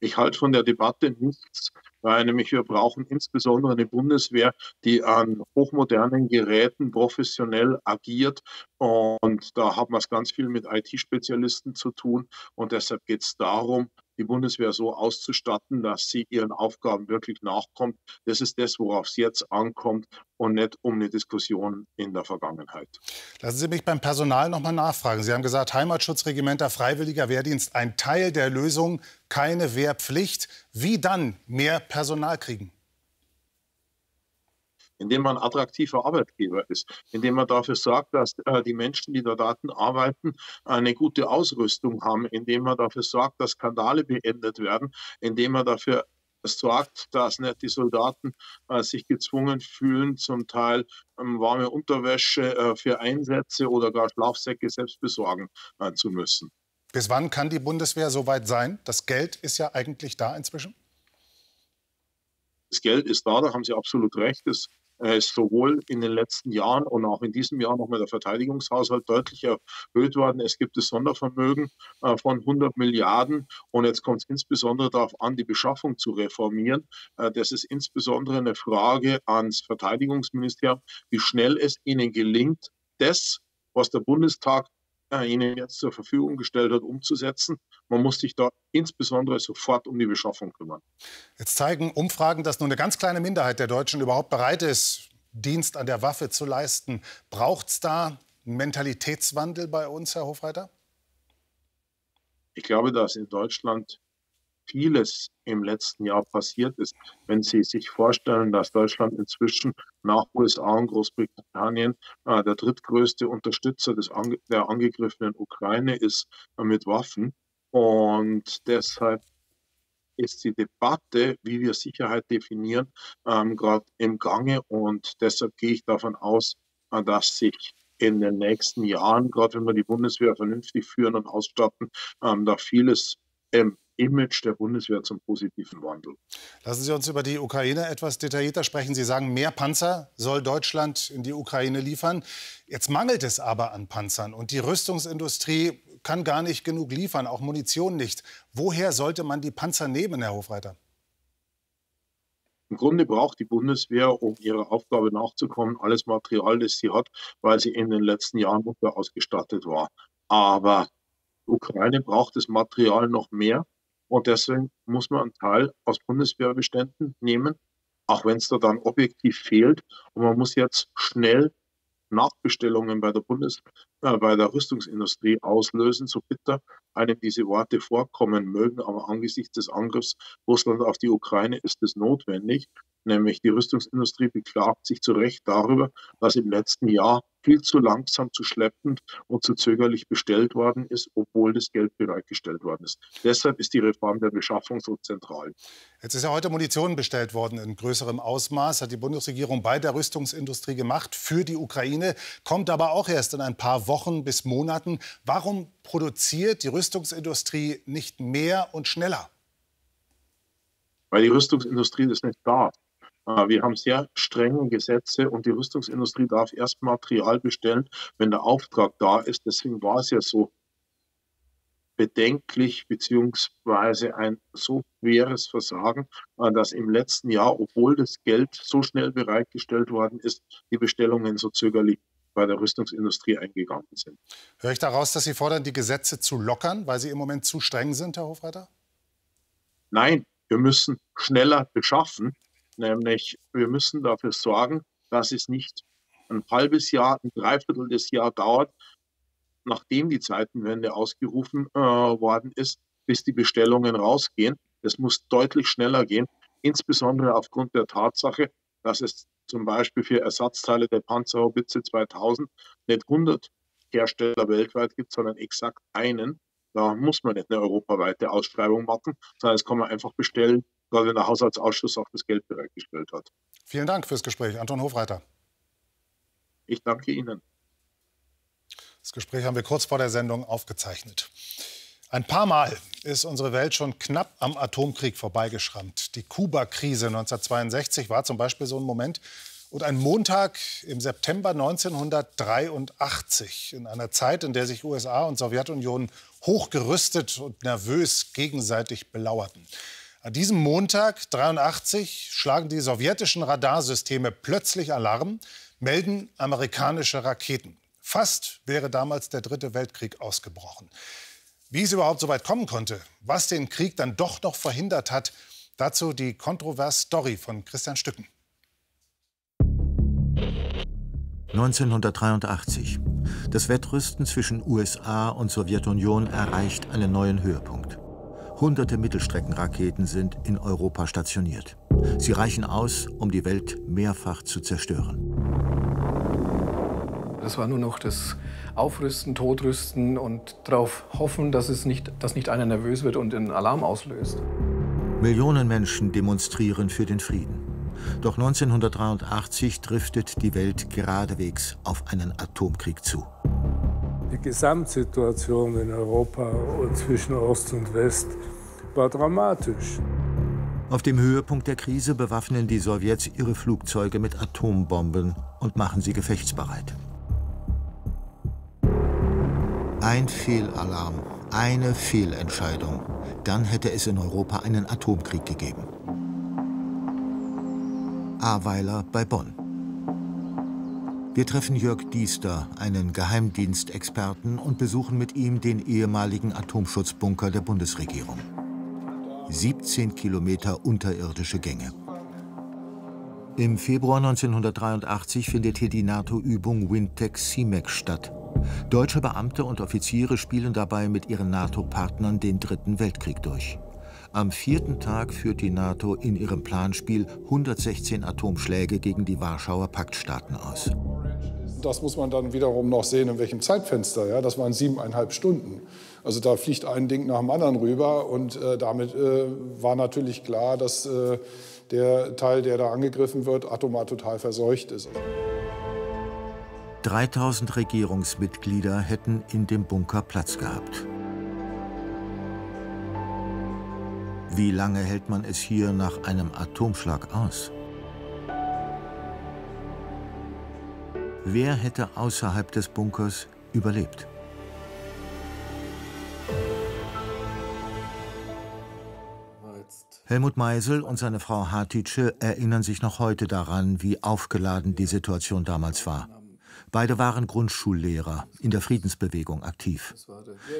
Ich 0.00 0.16
halte 0.16 0.38
von 0.38 0.52
der 0.52 0.62
Debatte 0.62 1.10
nichts, 1.10 1.72
weil 2.04 2.24
nämlich 2.24 2.52
wir 2.52 2.62
brauchen 2.62 3.06
insbesondere 3.06 3.72
eine 3.72 3.86
Bundeswehr, 3.86 4.54
die 4.84 5.02
an 5.02 5.42
hochmodernen 5.56 6.28
Geräten 6.28 6.90
professionell 6.90 7.78
agiert. 7.84 8.40
Und 8.78 9.56
da 9.56 9.74
haben 9.74 9.92
wir 9.92 9.98
es 9.98 10.10
ganz 10.10 10.30
viel 10.30 10.48
mit 10.48 10.66
IT-Spezialisten 10.70 11.74
zu 11.74 11.90
tun. 11.90 12.28
Und 12.54 12.72
deshalb 12.72 13.04
geht 13.06 13.22
es 13.22 13.36
darum, 13.36 13.88
die 14.18 14.24
Bundeswehr 14.24 14.72
so 14.72 14.94
auszustatten, 14.94 15.82
dass 15.82 16.08
sie 16.08 16.26
ihren 16.28 16.52
Aufgaben 16.52 17.08
wirklich 17.08 17.42
nachkommt. 17.42 17.96
Das 18.26 18.40
ist 18.40 18.58
das, 18.58 18.78
worauf 18.78 19.06
es 19.06 19.16
jetzt 19.16 19.50
ankommt 19.50 20.06
und 20.36 20.54
nicht 20.54 20.76
um 20.82 20.94
eine 20.94 21.08
Diskussion 21.08 21.86
in 21.96 22.12
der 22.12 22.24
Vergangenheit. 22.24 22.88
Lassen 23.40 23.58
Sie 23.58 23.68
mich 23.68 23.84
beim 23.84 24.00
Personal 24.00 24.48
noch 24.48 24.60
mal 24.60 24.72
nachfragen. 24.72 25.22
Sie 25.22 25.32
haben 25.32 25.42
gesagt, 25.42 25.74
Heimatschutzregimenter, 25.74 26.70
freiwilliger 26.70 27.28
Wehrdienst, 27.28 27.74
ein 27.74 27.96
Teil 27.96 28.32
der 28.32 28.50
Lösung, 28.50 29.00
keine 29.34 29.74
Wehrpflicht. 29.74 30.46
Wie 30.72 31.00
dann 31.00 31.36
mehr 31.48 31.80
Personal 31.80 32.38
kriegen? 32.38 32.70
indem 34.98 35.22
man 35.22 35.36
attraktiver 35.36 36.06
Arbeitgeber 36.06 36.64
ist, 36.70 36.88
indem 37.10 37.34
man 37.34 37.48
dafür 37.48 37.74
sorgt, 37.74 38.14
dass 38.14 38.36
äh, 38.46 38.62
die 38.62 38.74
Menschen, 38.74 39.12
die 39.12 39.24
da 39.24 39.34
Daten 39.34 39.70
arbeiten, 39.70 40.34
eine 40.64 40.94
gute 40.94 41.28
Ausrüstung 41.28 42.00
haben, 42.00 42.26
indem 42.26 42.62
man 42.62 42.76
dafür 42.76 43.02
sorgt, 43.02 43.40
dass 43.40 43.50
Skandale 43.50 44.04
beendet 44.04 44.60
werden, 44.60 44.94
indem 45.20 45.52
man 45.52 45.66
dafür 45.66 46.06
sorgt, 46.44 47.12
dass 47.12 47.40
nicht 47.40 47.60
die 47.60 47.68
Soldaten 47.68 48.34
äh, 48.68 48.84
sich 48.84 49.04
gezwungen 49.08 49.60
fühlen, 49.60 50.16
zum 50.16 50.46
Teil 50.46 50.86
ähm, 51.18 51.40
warme 51.40 51.68
Unterwäsche 51.70 52.56
äh, 52.56 52.76
für 52.76 53.00
Einsätze 53.00 53.68
oder 53.68 53.90
gar 53.90 54.08
Schlafsäcke 54.10 54.70
selbst 54.70 55.00
besorgen 55.00 55.48
äh, 55.80 55.92
zu 55.92 56.10
müssen. 56.10 56.52
Bis 56.94 57.10
wann 57.10 57.28
kann 57.28 57.50
die 57.50 57.58
Bundeswehr 57.58 58.08
so 58.08 58.28
weit 58.28 58.46
sein? 58.46 58.78
Das 58.84 59.04
Geld 59.04 59.34
ist 59.34 59.58
ja 59.58 59.74
eigentlich 59.74 60.16
da 60.16 60.36
inzwischen. 60.36 60.76
Das 62.70 62.80
Geld 62.82 63.06
ist 63.06 63.26
da, 63.26 63.40
da 63.40 63.52
haben 63.52 63.64
Sie 63.64 63.74
absolut 63.74 64.16
recht. 64.16 64.44
Äh, 65.02 65.18
ist 65.18 65.34
sowohl 65.34 65.80
in 65.88 66.00
den 66.00 66.12
letzten 66.12 66.52
Jahren 66.52 66.84
und 66.84 67.04
auch 67.04 67.22
in 67.22 67.32
diesem 67.32 67.60
Jahr 67.60 67.76
nochmal 67.76 67.98
der 67.98 68.06
Verteidigungshaushalt 68.06 69.08
deutlich 69.08 69.42
erhöht 69.42 70.14
worden. 70.14 70.38
Es 70.38 70.56
gibt 70.56 70.76
das 70.76 70.86
Sondervermögen 70.86 71.68
äh, 72.02 72.16
von 72.16 72.38
100 72.38 72.76
Milliarden 72.76 73.48
und 73.72 73.86
jetzt 73.86 74.02
kommt 74.02 74.22
es 74.22 74.28
insbesondere 74.28 74.88
darauf 74.90 75.20
an, 75.20 75.34
die 75.34 75.42
Beschaffung 75.42 75.98
zu 75.98 76.12
reformieren. 76.12 76.86
Äh, 77.16 77.32
das 77.32 77.50
ist 77.50 77.64
insbesondere 77.64 78.38
eine 78.38 78.54
Frage 78.54 79.18
ans 79.26 79.62
Verteidigungsministerium, 79.66 80.80
wie 81.10 81.18
schnell 81.18 81.58
es 81.58 81.74
ihnen 81.82 82.12
gelingt, 82.12 82.68
das, 82.98 83.40
was 83.72 83.90
der 83.90 83.98
Bundestag 83.98 84.68
Ihnen 85.22 85.56
jetzt 85.56 85.78
zur 85.78 85.92
Verfügung 85.92 86.36
gestellt 86.36 86.72
hat, 86.72 86.82
umzusetzen. 86.82 87.58
Man 87.88 88.02
muss 88.02 88.18
sich 88.18 88.34
da 88.34 88.48
insbesondere 88.72 89.38
sofort 89.38 89.86
um 89.86 89.98
die 89.98 90.06
Beschaffung 90.06 90.52
kümmern. 90.52 90.80
Jetzt 91.38 91.56
zeigen 91.56 91.92
Umfragen, 91.92 92.42
dass 92.42 92.60
nur 92.60 92.66
eine 92.66 92.76
ganz 92.76 92.98
kleine 92.98 93.20
Minderheit 93.20 93.58
der 93.58 93.66
Deutschen 93.66 94.00
überhaupt 94.00 94.30
bereit 94.30 94.62
ist, 94.62 95.10
Dienst 95.32 95.76
an 95.76 95.86
der 95.86 96.00
Waffe 96.00 96.30
zu 96.30 96.46
leisten. 96.46 97.02
Braucht 97.30 97.68
es 97.68 97.80
da 97.80 98.18
einen 98.46 98.56
Mentalitätswandel 98.56 99.68
bei 99.68 99.88
uns, 99.88 100.14
Herr 100.14 100.26
Hofreiter? 100.26 100.70
Ich 102.54 102.64
glaube, 102.64 102.92
dass 102.92 103.16
in 103.16 103.28
Deutschland 103.28 104.00
vieles 104.66 105.28
im 105.44 105.62
letzten 105.62 106.06
Jahr 106.06 106.24
passiert 106.24 106.78
ist. 106.78 106.94
Wenn 107.26 107.42
Sie 107.42 107.62
sich 107.62 107.90
vorstellen, 107.90 108.52
dass 108.52 108.70
Deutschland 108.70 109.14
inzwischen 109.18 109.72
nach 110.02 110.24
USA 110.34 110.74
und 110.78 110.88
Großbritannien 110.88 111.96
äh, 112.24 112.42
der 112.42 112.54
drittgrößte 112.54 113.28
Unterstützer 113.28 113.94
des 113.94 114.10
ange 114.10 114.38
der 114.50 114.68
angegriffenen 114.68 115.34
Ukraine 115.36 115.96
ist 115.96 116.26
äh, 116.58 116.64
mit 116.64 116.86
Waffen. 116.86 117.34
Und 117.70 118.66
deshalb 118.66 119.22
ist 120.16 120.44
die 120.44 120.54
Debatte, 120.54 121.36
wie 121.42 121.60
wir 121.60 121.74
Sicherheit 121.74 122.24
definieren, 122.30 122.92
ähm, 123.26 123.56
gerade 123.56 123.84
im 123.98 124.18
Gange. 124.18 124.62
Und 124.68 125.20
deshalb 125.20 125.56
gehe 125.56 125.72
ich 125.72 125.84
davon 125.84 126.14
aus, 126.14 126.54
äh, 126.90 127.02
dass 127.02 127.36
sich 127.36 127.74
in 127.98 128.20
den 128.20 128.38
nächsten 128.38 128.84
Jahren, 128.84 129.30
gerade 129.30 129.54
wenn 129.54 129.66
wir 129.66 129.74
die 129.74 129.84
Bundeswehr 129.84 130.34
vernünftig 130.36 130.84
führen 130.84 131.14
und 131.14 131.26
ausstatten, 131.26 131.90
ähm, 132.22 132.44
da 132.44 132.56
vieles 132.56 133.16
ähm, 133.52 133.76
Image 133.96 134.44
der 134.44 134.52
Bundeswehr 134.52 135.02
zum 135.02 135.20
positiven 135.20 135.82
Wandel. 135.82 136.14
Lassen 136.64 136.82
Sie 136.82 136.92
uns 136.92 137.08
über 137.08 137.22
die 137.22 137.38
Ukraine 137.38 137.88
etwas 137.88 138.18
detaillierter 138.18 138.64
sprechen. 138.64 138.94
Sie 138.94 139.04
sagen, 139.04 139.32
mehr 139.32 139.50
Panzer 139.50 140.10
soll 140.16 140.42
Deutschland 140.42 141.10
in 141.10 141.22
die 141.22 141.32
Ukraine 141.32 141.80
liefern. 141.80 142.24
Jetzt 142.66 142.90
mangelt 142.90 143.22
es 143.22 143.40
aber 143.40 143.72
an 143.72 143.88
Panzern 143.88 144.34
und 144.34 144.50
die 144.50 144.58
Rüstungsindustrie 144.58 145.80
kann 146.02 146.22
gar 146.22 146.42
nicht 146.42 146.64
genug 146.64 146.92
liefern, 146.92 147.26
auch 147.26 147.40
Munition 147.40 147.96
nicht. 147.96 148.22
Woher 148.52 148.92
sollte 148.92 149.24
man 149.24 149.40
die 149.40 149.50
Panzer 149.50 149.88
nehmen, 149.88 150.22
Herr 150.22 150.34
Hofreiter? 150.34 150.76
Im 152.70 152.76
Grunde 152.76 153.06
braucht 153.06 153.38
die 153.38 153.44
Bundeswehr, 153.44 154.22
um 154.22 154.34
ihrer 154.38 154.72
Aufgabe 154.72 155.12
nachzukommen, 155.12 155.76
alles 155.80 156.06
Material, 156.06 156.58
das 156.58 156.78
sie 156.78 156.90
hat, 156.90 157.08
weil 157.40 157.60
sie 157.60 157.70
in 157.70 157.90
den 157.90 158.02
letzten 158.02 158.38
Jahren 158.38 158.64
ausgestattet 158.80 159.64
war. 159.64 159.88
Aber 160.28 160.88
die 161.46 161.52
Ukraine 161.52 162.00
braucht 162.00 162.36
das 162.36 162.48
Material 162.48 163.08
noch 163.08 163.30
mehr. 163.30 163.64
Und 164.08 164.26
deswegen 164.26 164.70
muss 164.86 165.10
man 165.10 165.22
einen 165.22 165.34
Teil 165.34 165.72
aus 165.84 165.98
Bundeswehrbeständen 166.06 167.14
nehmen, 167.20 167.54
auch 168.06 168.24
wenn 168.24 168.36
es 168.36 168.48
da 168.48 168.58
dann 168.58 168.78
objektiv 168.78 169.38
fehlt. 169.38 169.82
Und 170.14 170.24
man 170.24 170.38
muss 170.38 170.54
jetzt 170.54 170.88
schnell 170.94 171.52
Nachbestellungen 172.10 173.00
bei 173.00 173.12
der 173.12 173.20
Bundes, 173.20 173.60
äh, 174.02 174.16
bei 174.18 174.36
der 174.36 174.52
Rüstungsindustrie 174.52 175.38
auslösen, 175.42 176.06
so 176.06 176.20
bitter 176.28 176.60
einem 176.94 177.18
diese 177.20 177.46
Worte 177.46 177.80
vorkommen 177.80 178.46
mögen. 178.46 178.80
Aber 178.80 179.08
angesichts 179.08 179.52
des 179.52 179.68
Angriffs 179.68 180.14
Russland 180.46 180.80
auf 180.82 180.98
die 180.98 181.08
Ukraine 181.08 181.58
ist 181.62 181.82
es 181.82 181.96
notwendig. 181.96 182.66
Nämlich 183.04 183.40
die 183.40 183.50
Rüstungsindustrie 183.50 184.28
beklagt 184.28 184.86
sich 184.86 185.00
zu 185.00 185.12
Recht 185.12 185.42
darüber, 185.46 185.90
dass 186.20 186.36
im 186.36 186.50
letzten 186.50 186.88
Jahr 186.88 187.22
viel 187.44 187.60
zu 187.60 187.78
langsam, 187.78 188.32
zu 188.32 188.42
schleppend 188.42 189.00
und 189.26 189.44
zu 189.44 189.54
zögerlich 189.54 190.08
bestellt 190.08 190.54
worden 190.54 190.86
ist, 190.88 191.10
obwohl 191.14 191.52
das 191.52 191.70
Geld 191.70 191.96
bereitgestellt 191.98 192.64
worden 192.64 192.84
ist. 192.84 192.98
Deshalb 193.22 193.60
ist 193.60 193.74
die 193.74 193.80
Reform 193.80 194.18
der 194.18 194.30
Beschaffung 194.30 194.80
so 194.80 194.96
zentral. 194.96 195.52
Jetzt 196.02 196.14
ist 196.14 196.24
ja 196.24 196.30
heute 196.30 196.48
Munition 196.48 196.96
bestellt 196.96 197.34
worden 197.34 197.58
in 197.58 197.76
größerem 197.76 198.18
Ausmaß, 198.18 198.80
hat 198.82 198.92
die 198.92 198.96
Bundesregierung 198.96 199.62
bei 199.62 199.78
der 199.78 199.94
Rüstungsindustrie 199.94 200.74
gemacht 200.74 201.14
für 201.14 201.44
die 201.44 201.56
Ukraine, 201.56 202.14
kommt 202.44 202.70
aber 202.70 202.92
auch 202.92 203.08
erst 203.10 203.34
in 203.34 203.42
ein 203.42 203.56
paar 203.56 203.86
Wochen 203.86 204.24
bis 204.24 204.46
Monaten. 204.46 204.98
Warum 205.26 205.70
produziert 205.82 206.62
die 206.62 206.68
Rüstungsindustrie 206.68 207.82
nicht 207.84 208.20
mehr 208.20 208.68
und 208.72 208.88
schneller? 208.88 209.28
Weil 211.10 211.22
die 211.22 211.28
Rüstungsindustrie 211.28 212.06
das 212.06 212.22
nicht 212.22 212.38
darf. 212.44 212.74
Äh, 213.26 213.48
wir 213.48 213.62
haben 213.62 213.76
sehr 213.76 214.08
strenge 214.14 214.68
Gesetze 214.68 215.30
und 215.30 215.46
die 215.46 215.50
Rüstungsindustrie 215.50 216.26
darf 216.26 216.52
erst 216.52 216.82
Material 216.82 217.40
bestellen, 217.40 217.88
wenn 218.18 218.30
der 218.30 218.42
Auftrag 218.42 218.94
da 218.98 219.20
ist. 219.20 219.46
Deswegen 219.46 219.82
war 219.82 219.98
es 219.98 220.10
ja 220.10 220.20
so 220.20 220.52
bedenklich 221.96 222.86
beziehungsweise 222.88 224.16
ein 224.16 224.40
so 224.52 224.82
schweres 224.98 225.46
Versagen, 225.46 226.08
äh, 226.38 226.52
dass 226.52 226.72
im 226.72 226.90
letzten 226.90 227.30
Jahr, 227.30 227.58
obwohl 227.58 227.96
das 227.96 228.16
Geld 228.24 228.48
so 228.54 228.82
schnell 228.82 229.12
bereitgestellt 229.12 229.90
worden 229.90 230.18
ist, 230.20 230.42
die 230.70 230.78
Bestellungen 230.78 231.38
so 231.38 231.50
zögerlich 231.50 232.00
bei 232.34 232.46
der 232.46 232.60
Rüstungsindustrie 232.60 233.38
eingegangen 233.38 233.86
sind. 233.92 234.18
Höre 234.58 234.72
ich 234.72 234.80
daraus, 234.80 235.12
dass 235.12 235.24
Sie 235.24 235.34
fordern, 235.34 235.62
die 235.62 235.72
Gesetze 235.72 236.18
zu 236.18 236.36
lockern, 236.36 236.86
weil 236.86 236.98
sie 236.98 237.10
im 237.10 237.18
Moment 237.18 237.44
zu 237.44 237.60
streng 237.60 237.94
sind, 237.94 238.16
Herr 238.16 238.26
Hofreiter? 238.26 238.68
Nein, 239.90 240.26
wir 240.48 240.58
müssen 240.58 240.98
schneller 241.16 241.70
beschaffen. 241.72 242.34
Nämlich, 242.76 243.38
wir 243.52 243.68
müssen 243.68 244.02
dafür 244.02 244.32
sorgen, 244.32 244.82
dass 245.10 245.32
es 245.32 245.48
nicht 245.48 245.82
ein 246.28 246.44
halbes 246.50 246.90
Jahr, 246.90 247.18
ein 247.22 247.30
Dreiviertel 247.34 247.88
des 247.88 248.10
Jahr 248.10 248.30
dauert, 248.30 248.72
nachdem 249.64 250.10
die 250.10 250.20
Zeitenwende 250.20 250.94
ausgerufen 250.94 251.66
äh, 251.74 251.78
worden 251.78 252.52
ist, 252.56 252.78
bis 253.06 253.22
die 253.22 253.32
Bestellungen 253.32 253.96
rausgehen. 253.96 254.56
Es 254.82 254.98
muss 254.98 255.26
deutlich 255.28 255.68
schneller 255.68 256.04
gehen, 256.04 256.26
insbesondere 256.62 257.34
aufgrund 257.34 257.74
der 257.74 257.86
Tatsache, 257.86 258.50
dass 258.82 259.00
es 259.00 259.26
zum 259.46 259.64
Beispiel 259.64 260.02
für 260.02 260.20
Ersatzteile 260.20 260.88
der 260.88 261.00
Panzerhaubitze 261.00 261.82
2000 261.82 262.48
nicht 262.86 263.02
100 263.08 263.48
Hersteller 263.92 264.48
weltweit 264.48 264.96
gibt, 264.96 265.12
sondern 265.12 265.36
exakt 265.36 265.78
einen. 265.92 266.40
Da 266.72 266.94
muss 266.94 267.22
man 267.22 267.34
nicht 267.34 267.50
eine 267.50 267.60
europaweite 267.60 268.30
Ausschreibung 268.30 268.84
machen, 268.84 269.14
sondern 269.38 269.54
es 269.54 269.64
kann 269.64 269.78
man 269.78 269.90
einfach 269.90 270.12
bestellen 270.14 270.64
weil 270.94 271.12
der 271.12 271.26
Haushaltsausschuss 271.26 271.98
auch 271.98 272.08
das 272.12 272.24
Geld 272.24 272.48
bereitgestellt 272.48 273.10
hat. 273.12 273.30
Vielen 273.66 273.86
Dank 273.86 274.06
fürs 274.06 274.22
Gespräch, 274.22 274.58
Anton 274.58 274.80
Hofreiter. 274.80 275.20
Ich 276.66 276.82
danke 276.82 277.12
Ihnen. 277.12 277.42
Das 279.02 279.12
Gespräch 279.12 279.44
haben 279.44 279.54
wir 279.54 279.62
kurz 279.62 279.84
vor 279.84 279.98
der 279.98 280.08
Sendung 280.08 280.44
aufgezeichnet. 280.44 281.28
Ein 282.08 282.24
paar 282.24 282.46
Mal 282.46 282.74
ist 283.02 283.26
unsere 283.26 283.52
Welt 283.52 283.74
schon 283.74 283.98
knapp 283.98 284.32
am 284.38 284.56
Atomkrieg 284.56 285.18
vorbeigeschrammt. 285.18 286.14
Die 286.14 286.22
Kuba-Krise 286.22 287.08
1962 287.08 288.08
war 288.08 288.24
zum 288.24 288.38
Beispiel 288.38 288.66
so 288.66 288.78
ein 288.78 288.84
Moment. 288.84 289.20
Und 289.70 289.82
ein 289.82 289.96
Montag 289.96 290.58
im 290.84 291.00
September 291.00 291.50
1983, 291.50 293.72
in 293.72 293.88
einer 293.88 294.12
Zeit, 294.12 294.44
in 294.44 294.52
der 294.52 294.66
sich 294.66 294.84
USA 294.84 295.24
und 295.24 295.36
Sowjetunion 295.36 296.08
hochgerüstet 296.46 297.38
und 297.38 297.60
nervös 297.64 298.32
gegenseitig 298.32 299.10
belauerten. 299.10 299.66
An 300.24 300.32
diesem 300.32 300.56
Montag 300.56 301.30
83 301.30 302.30
schlagen 302.32 302.70
die 302.70 302.80
sowjetischen 302.80 303.42
Radarsysteme 303.42 304.30
plötzlich 304.30 304.94
Alarm, 304.94 305.38
melden 305.80 306.30
amerikanische 306.38 307.22
Raketen. 307.22 307.76
Fast 308.00 308.60
wäre 308.64 308.88
damals 308.88 309.28
der 309.28 309.42
Dritte 309.42 309.74
Weltkrieg 309.74 310.22
ausgebrochen. 310.22 310.88
Wie 311.68 311.82
es 311.82 311.92
überhaupt 311.92 312.20
so 312.20 312.28
weit 312.28 312.42
kommen 312.42 312.64
konnte, 312.64 313.02
was 313.20 313.48
den 313.48 313.68
Krieg 313.68 313.98
dann 313.98 314.16
doch 314.16 314.40
noch 314.40 314.54
verhindert 314.54 315.10
hat, 315.10 315.34
dazu 315.76 316.14
die 316.14 316.32
kontroverse 316.32 317.02
Story 317.02 317.36
von 317.36 317.66
Christian 317.66 317.96
Stücken. 317.96 318.26
1983. 321.52 322.98
Das 323.50 323.68
Wettrüsten 323.68 324.24
zwischen 324.24 324.62
USA 324.66 325.28
und 325.28 325.50
Sowjetunion 325.50 326.28
erreicht 326.28 326.88
einen 326.90 327.12
neuen 327.12 327.42
Höhepunkt. 327.42 327.98
Hunderte 328.64 328.96
Mittelstreckenraketen 328.96 330.06
sind 330.06 330.38
in 330.44 330.56
Europa 330.56 331.06
stationiert. 331.06 331.76
Sie 332.16 332.32
reichen 332.32 332.64
aus, 332.64 333.06
um 333.18 333.30
die 333.30 333.44
Welt 333.44 333.76
mehrfach 333.86 334.42
zu 334.42 334.58
zerstören. 334.58 335.18
Das 337.42 337.58
war 337.58 337.66
nur 337.66 337.78
noch 337.78 337.98
das 337.98 338.38
Aufrüsten, 338.74 339.34
Totrüsten 339.34 340.16
und 340.16 340.56
darauf 340.64 341.04
hoffen, 341.12 341.52
dass, 341.52 341.68
es 341.68 341.84
nicht, 341.84 342.10
dass 342.20 342.36
nicht 342.36 342.48
einer 342.48 342.64
nervös 342.64 343.02
wird 343.02 343.16
und 343.16 343.34
den 343.34 343.50
Alarm 343.50 343.84
auslöst. 343.84 344.42
Millionen 345.20 345.68
Menschen 345.68 346.10
demonstrieren 346.10 346.88
für 346.88 347.04
den 347.04 347.20
Frieden. 347.20 347.58
Doch 348.22 348.38
1983 348.38 349.82
driftet 349.82 350.40
die 350.40 350.54
Welt 350.54 350.88
geradewegs 350.88 351.76
auf 351.84 352.04
einen 352.06 352.32
Atomkrieg 352.38 353.04
zu. 353.04 353.26
Die 354.32 354.38
Gesamtsituation 354.38 355.78
in 355.78 355.92
Europa 355.92 356.48
und 356.48 356.96
zwischen 356.96 357.34
Ost 357.34 357.74
und 357.74 357.92
West 357.92 358.28
war 358.96 359.08
dramatisch. 359.08 360.00
Auf 360.90 361.02
dem 361.02 361.18
Höhepunkt 361.18 361.66
der 361.66 361.76
Krise 361.76 362.14
bewaffnen 362.14 362.66
die 362.66 362.78
Sowjets 362.78 363.30
ihre 363.36 363.54
Flugzeuge 363.54 364.18
mit 364.18 364.40
Atombomben 364.40 365.34
und 365.60 365.76
machen 365.76 366.00
sie 366.00 366.12
gefechtsbereit. 366.12 366.94
Ein 370.00 370.28
Fehlalarm, 370.28 371.14
eine 371.50 371.94
Fehlentscheidung. 371.94 373.00
Dann 373.44 373.64
hätte 373.64 373.90
es 373.90 374.06
in 374.06 374.18
Europa 374.18 374.58
einen 374.58 374.88
Atomkrieg 374.88 375.46
gegeben. 375.46 375.82
Aweiler 378.40 379.04
bei 379.10 379.24
Bonn. 379.24 379.54
Wir 381.34 381.46
treffen 381.46 381.74
Jörg 381.74 382.10
Diester, 382.12 382.68
einen 382.78 383.12
Geheimdienstexperten, 383.12 384.58
und 384.58 384.78
besuchen 384.78 385.18
mit 385.18 385.34
ihm 385.34 385.60
den 385.60 385.84
ehemaligen 385.84 386.52
Atomschutzbunker 386.52 387.50
der 387.50 387.62
Bundesregierung. 387.62 388.38
17 389.54 390.16
Kilometer 390.16 390.84
unterirdische 390.84 391.60
Gänge. 391.60 391.92
Im 393.56 393.78
Februar 393.78 394.16
1983 394.16 395.46
findet 395.46 395.78
hier 395.78 395.88
die 395.88 396.02
NATO-Übung 396.02 396.90
Wintec 396.90 397.38
CIMEC 397.38 397.88
statt. 397.88 398.32
Deutsche 398.90 399.20
Beamte 399.20 399.64
und 399.64 399.80
Offiziere 399.80 400.38
spielen 400.38 400.72
dabei 400.72 401.08
mit 401.08 401.28
ihren 401.30 401.50
NATO-Partnern 401.50 402.40
den 402.40 402.58
Dritten 402.58 402.98
Weltkrieg 402.98 403.42
durch. 403.42 403.78
Am 404.32 404.50
vierten 404.50 404.98
Tag 404.98 405.32
führt 405.32 405.60
die 405.60 405.70
NATO 405.70 406.16
in 406.16 406.34
ihrem 406.34 406.64
Planspiel 406.64 407.24
116 407.44 408.24
Atomschläge 408.24 408.98
gegen 408.98 409.24
die 409.24 409.40
Warschauer 409.40 409.86
Paktstaaten 409.86 410.56
aus. 410.56 410.90
Das 411.84 412.00
muss 412.00 412.16
man 412.16 412.30
dann 412.30 412.54
wiederum 412.54 412.88
noch 412.88 413.04
sehen, 413.04 413.28
in 413.28 413.38
welchem 413.38 413.60
Zeitfenster. 413.60 414.26
Ja, 414.26 414.40
das 414.40 414.56
waren 414.56 414.72
siebeneinhalb 414.72 415.34
Stunden. 415.34 415.82
Also 416.22 416.40
da 416.40 416.56
fliegt 416.56 416.86
ein 416.86 417.08
Ding 417.08 417.26
nach 417.26 417.40
dem 417.40 417.50
anderen 417.50 417.76
rüber 417.76 418.30
und 418.30 418.56
äh, 418.56 418.78
damit 418.78 419.14
äh, 419.14 419.44
war 419.82 419.94
natürlich 419.94 420.44
klar, 420.44 420.78
dass 420.78 421.04
äh, 421.04 421.38
der 421.90 422.36
Teil, 422.36 422.62
der 422.62 422.78
da 422.78 422.90
angegriffen 422.90 423.44
wird, 423.44 423.70
atomar 423.70 424.06
total 424.06 424.38
verseucht 424.38 424.92
ist. 424.92 425.10
3000 427.02 427.76
Regierungsmitglieder 427.76 428.98
hätten 429.00 429.44
in 429.52 429.66
dem 429.66 429.84
Bunker 429.84 430.22
Platz 430.22 430.56
gehabt. 430.56 431.06
Wie 434.56 434.70
lange 434.70 435.00
hält 435.00 435.28
man 435.28 435.44
es 435.44 435.58
hier 435.58 435.92
nach 435.92 436.22
einem 436.22 436.50
Atomschlag 436.54 437.34
aus? 437.34 437.70
Wer 441.46 441.74
hätte 441.74 442.08
außerhalb 442.16 442.72
des 442.72 442.88
Bunkers 442.88 443.48
überlebt? 443.74 444.26
Helmut 450.24 450.56
Meisel 450.56 451.02
und 451.02 451.18
seine 451.18 451.40
Frau 451.40 451.70
Hatice 451.70 452.32
erinnern 452.40 452.82
sich 452.82 453.02
noch 453.02 453.18
heute 453.18 453.46
daran, 453.46 454.02
wie 454.02 454.22
aufgeladen 454.22 454.94
die 454.94 455.04
Situation 455.04 455.64
damals 455.64 456.06
war. 456.06 456.30
Beide 456.90 457.18
waren 457.18 457.46
Grundschullehrer, 457.46 458.46
in 458.60 458.70
der 458.70 458.80
Friedensbewegung 458.80 459.62
aktiv. 459.62 460.14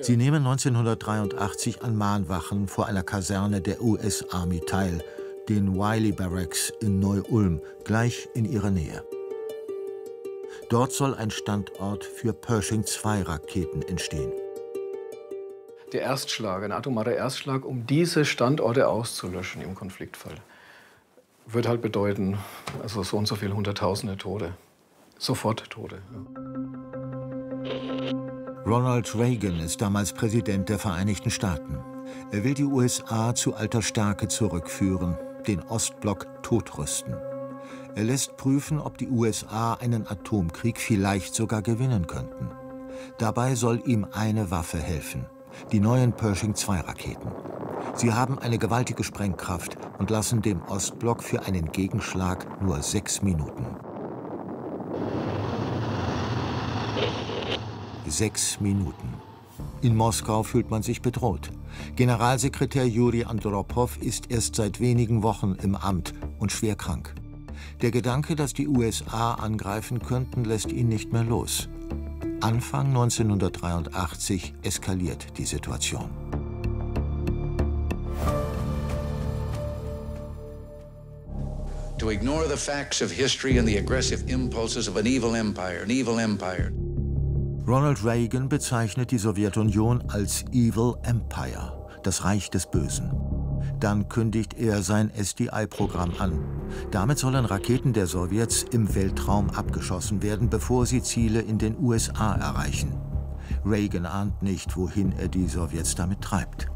Sie 0.00 0.16
nehmen 0.16 0.46
1983 0.46 1.82
an 1.82 1.94
Mahnwachen 1.94 2.68
vor 2.68 2.86
einer 2.86 3.02
Kaserne 3.02 3.60
der 3.60 3.82
US 3.82 4.24
Army 4.30 4.60
teil, 4.66 5.04
den 5.50 5.74
Wiley 5.74 6.12
Barracks 6.12 6.72
in 6.80 7.00
Neu-Ulm, 7.00 7.60
gleich 7.84 8.28
in 8.34 8.46
ihrer 8.46 8.70
Nähe. 8.70 9.04
Dort 10.70 10.92
soll 10.92 11.14
ein 11.14 11.30
Standort 11.30 12.04
für 12.04 12.32
Pershing-2-Raketen 12.32 13.82
entstehen. 13.82 14.32
Der 15.92 16.02
Erstschlag, 16.02 16.64
ein 16.64 16.72
atomarer 16.72 17.12
Erstschlag, 17.12 17.64
um 17.64 17.86
diese 17.86 18.24
Standorte 18.24 18.88
auszulöschen 18.88 19.62
im 19.62 19.74
Konfliktfall. 19.74 20.36
wird 21.46 21.68
halt 21.68 21.82
bedeuten, 21.82 22.38
also 22.82 23.02
so 23.02 23.18
und 23.18 23.28
so 23.28 23.36
viele 23.36 23.54
Hunderttausende 23.54 24.16
Tote. 24.16 24.54
Sofort 25.18 25.68
Tote. 25.68 26.00
Ronald 28.66 29.14
Reagan 29.14 29.60
ist 29.60 29.82
damals 29.82 30.14
Präsident 30.14 30.70
der 30.70 30.78
Vereinigten 30.78 31.30
Staaten. 31.30 31.78
Er 32.32 32.44
will 32.44 32.54
die 32.54 32.64
USA 32.64 33.34
zu 33.34 33.54
alter 33.54 33.82
Stärke 33.82 34.26
zurückführen, 34.28 35.18
den 35.46 35.60
Ostblock 35.60 36.42
totrüsten. 36.42 37.14
Er 37.96 38.02
lässt 38.02 38.36
prüfen, 38.36 38.80
ob 38.80 38.98
die 38.98 39.08
USA 39.08 39.74
einen 39.74 40.06
Atomkrieg 40.08 40.78
vielleicht 40.78 41.34
sogar 41.34 41.62
gewinnen 41.62 42.08
könnten. 42.08 42.50
Dabei 43.18 43.54
soll 43.54 43.82
ihm 43.86 44.04
eine 44.12 44.50
Waffe 44.50 44.78
helfen, 44.78 45.26
die 45.70 45.78
neuen 45.78 46.12
Pershing-2-Raketen. 46.12 47.30
Sie 47.94 48.12
haben 48.12 48.40
eine 48.40 48.58
gewaltige 48.58 49.04
Sprengkraft 49.04 49.76
und 49.98 50.10
lassen 50.10 50.42
dem 50.42 50.60
Ostblock 50.62 51.22
für 51.22 51.46
einen 51.46 51.70
Gegenschlag 51.70 52.60
nur 52.60 52.82
sechs 52.82 53.22
Minuten. 53.22 53.76
Sechs 58.08 58.60
Minuten. 58.60 59.14
In 59.82 59.94
Moskau 59.94 60.42
fühlt 60.42 60.68
man 60.68 60.82
sich 60.82 61.00
bedroht. 61.00 61.52
Generalsekretär 61.94 62.88
Juri 62.88 63.24
Andropow 63.24 63.96
ist 63.98 64.32
erst 64.32 64.56
seit 64.56 64.80
wenigen 64.80 65.22
Wochen 65.22 65.54
im 65.62 65.76
Amt 65.76 66.12
und 66.40 66.50
schwer 66.50 66.74
krank. 66.74 67.14
Der 67.82 67.90
Gedanke, 67.90 68.36
dass 68.36 68.52
die 68.52 68.68
USA 68.68 69.34
angreifen 69.34 70.00
könnten, 70.00 70.44
lässt 70.44 70.72
ihn 70.72 70.88
nicht 70.88 71.12
mehr 71.12 71.24
los. 71.24 71.68
Anfang 72.40 72.88
1983 72.88 74.54
eskaliert 74.62 75.38
die 75.38 75.46
Situation. 75.46 76.10
To 81.98 82.10
ignore 82.10 82.46
the 82.46 82.56
facts 82.56 83.00
of 83.00 83.10
history 83.10 83.56
and 83.56 83.66
the 83.66 83.78
aggressive 83.78 84.28
impulses 84.28 84.88
of 84.88 84.96
an 84.96 85.06
evil 85.06 85.34
empire, 85.34 85.82
an 85.82 85.90
evil 85.90 86.18
empire. 86.18 86.72
Ronald 87.66 88.04
Reagan 88.04 88.50
bezeichnet 88.50 89.10
die 89.10 89.16
Sowjetunion 89.16 90.04
als 90.10 90.44
Evil 90.52 90.96
Empire, 91.02 91.72
das 92.02 92.22
Reich 92.22 92.50
des 92.50 92.66
Bösen. 92.66 93.23
Dann 93.80 94.08
kündigt 94.08 94.54
er 94.54 94.82
sein 94.82 95.10
SDI-Programm 95.10 96.12
an. 96.18 96.38
Damit 96.90 97.18
sollen 97.18 97.44
Raketen 97.44 97.92
der 97.92 98.06
Sowjets 98.06 98.62
im 98.62 98.94
Weltraum 98.94 99.50
abgeschossen 99.50 100.22
werden, 100.22 100.48
bevor 100.48 100.86
sie 100.86 101.02
Ziele 101.02 101.40
in 101.40 101.58
den 101.58 101.78
USA 101.78 102.34
erreichen. 102.34 102.94
Reagan 103.64 104.06
ahnt 104.06 104.42
nicht, 104.42 104.76
wohin 104.76 105.12
er 105.12 105.28
die 105.28 105.46
Sowjets 105.46 105.94
damit 105.94 106.20
treibt. 106.20 106.68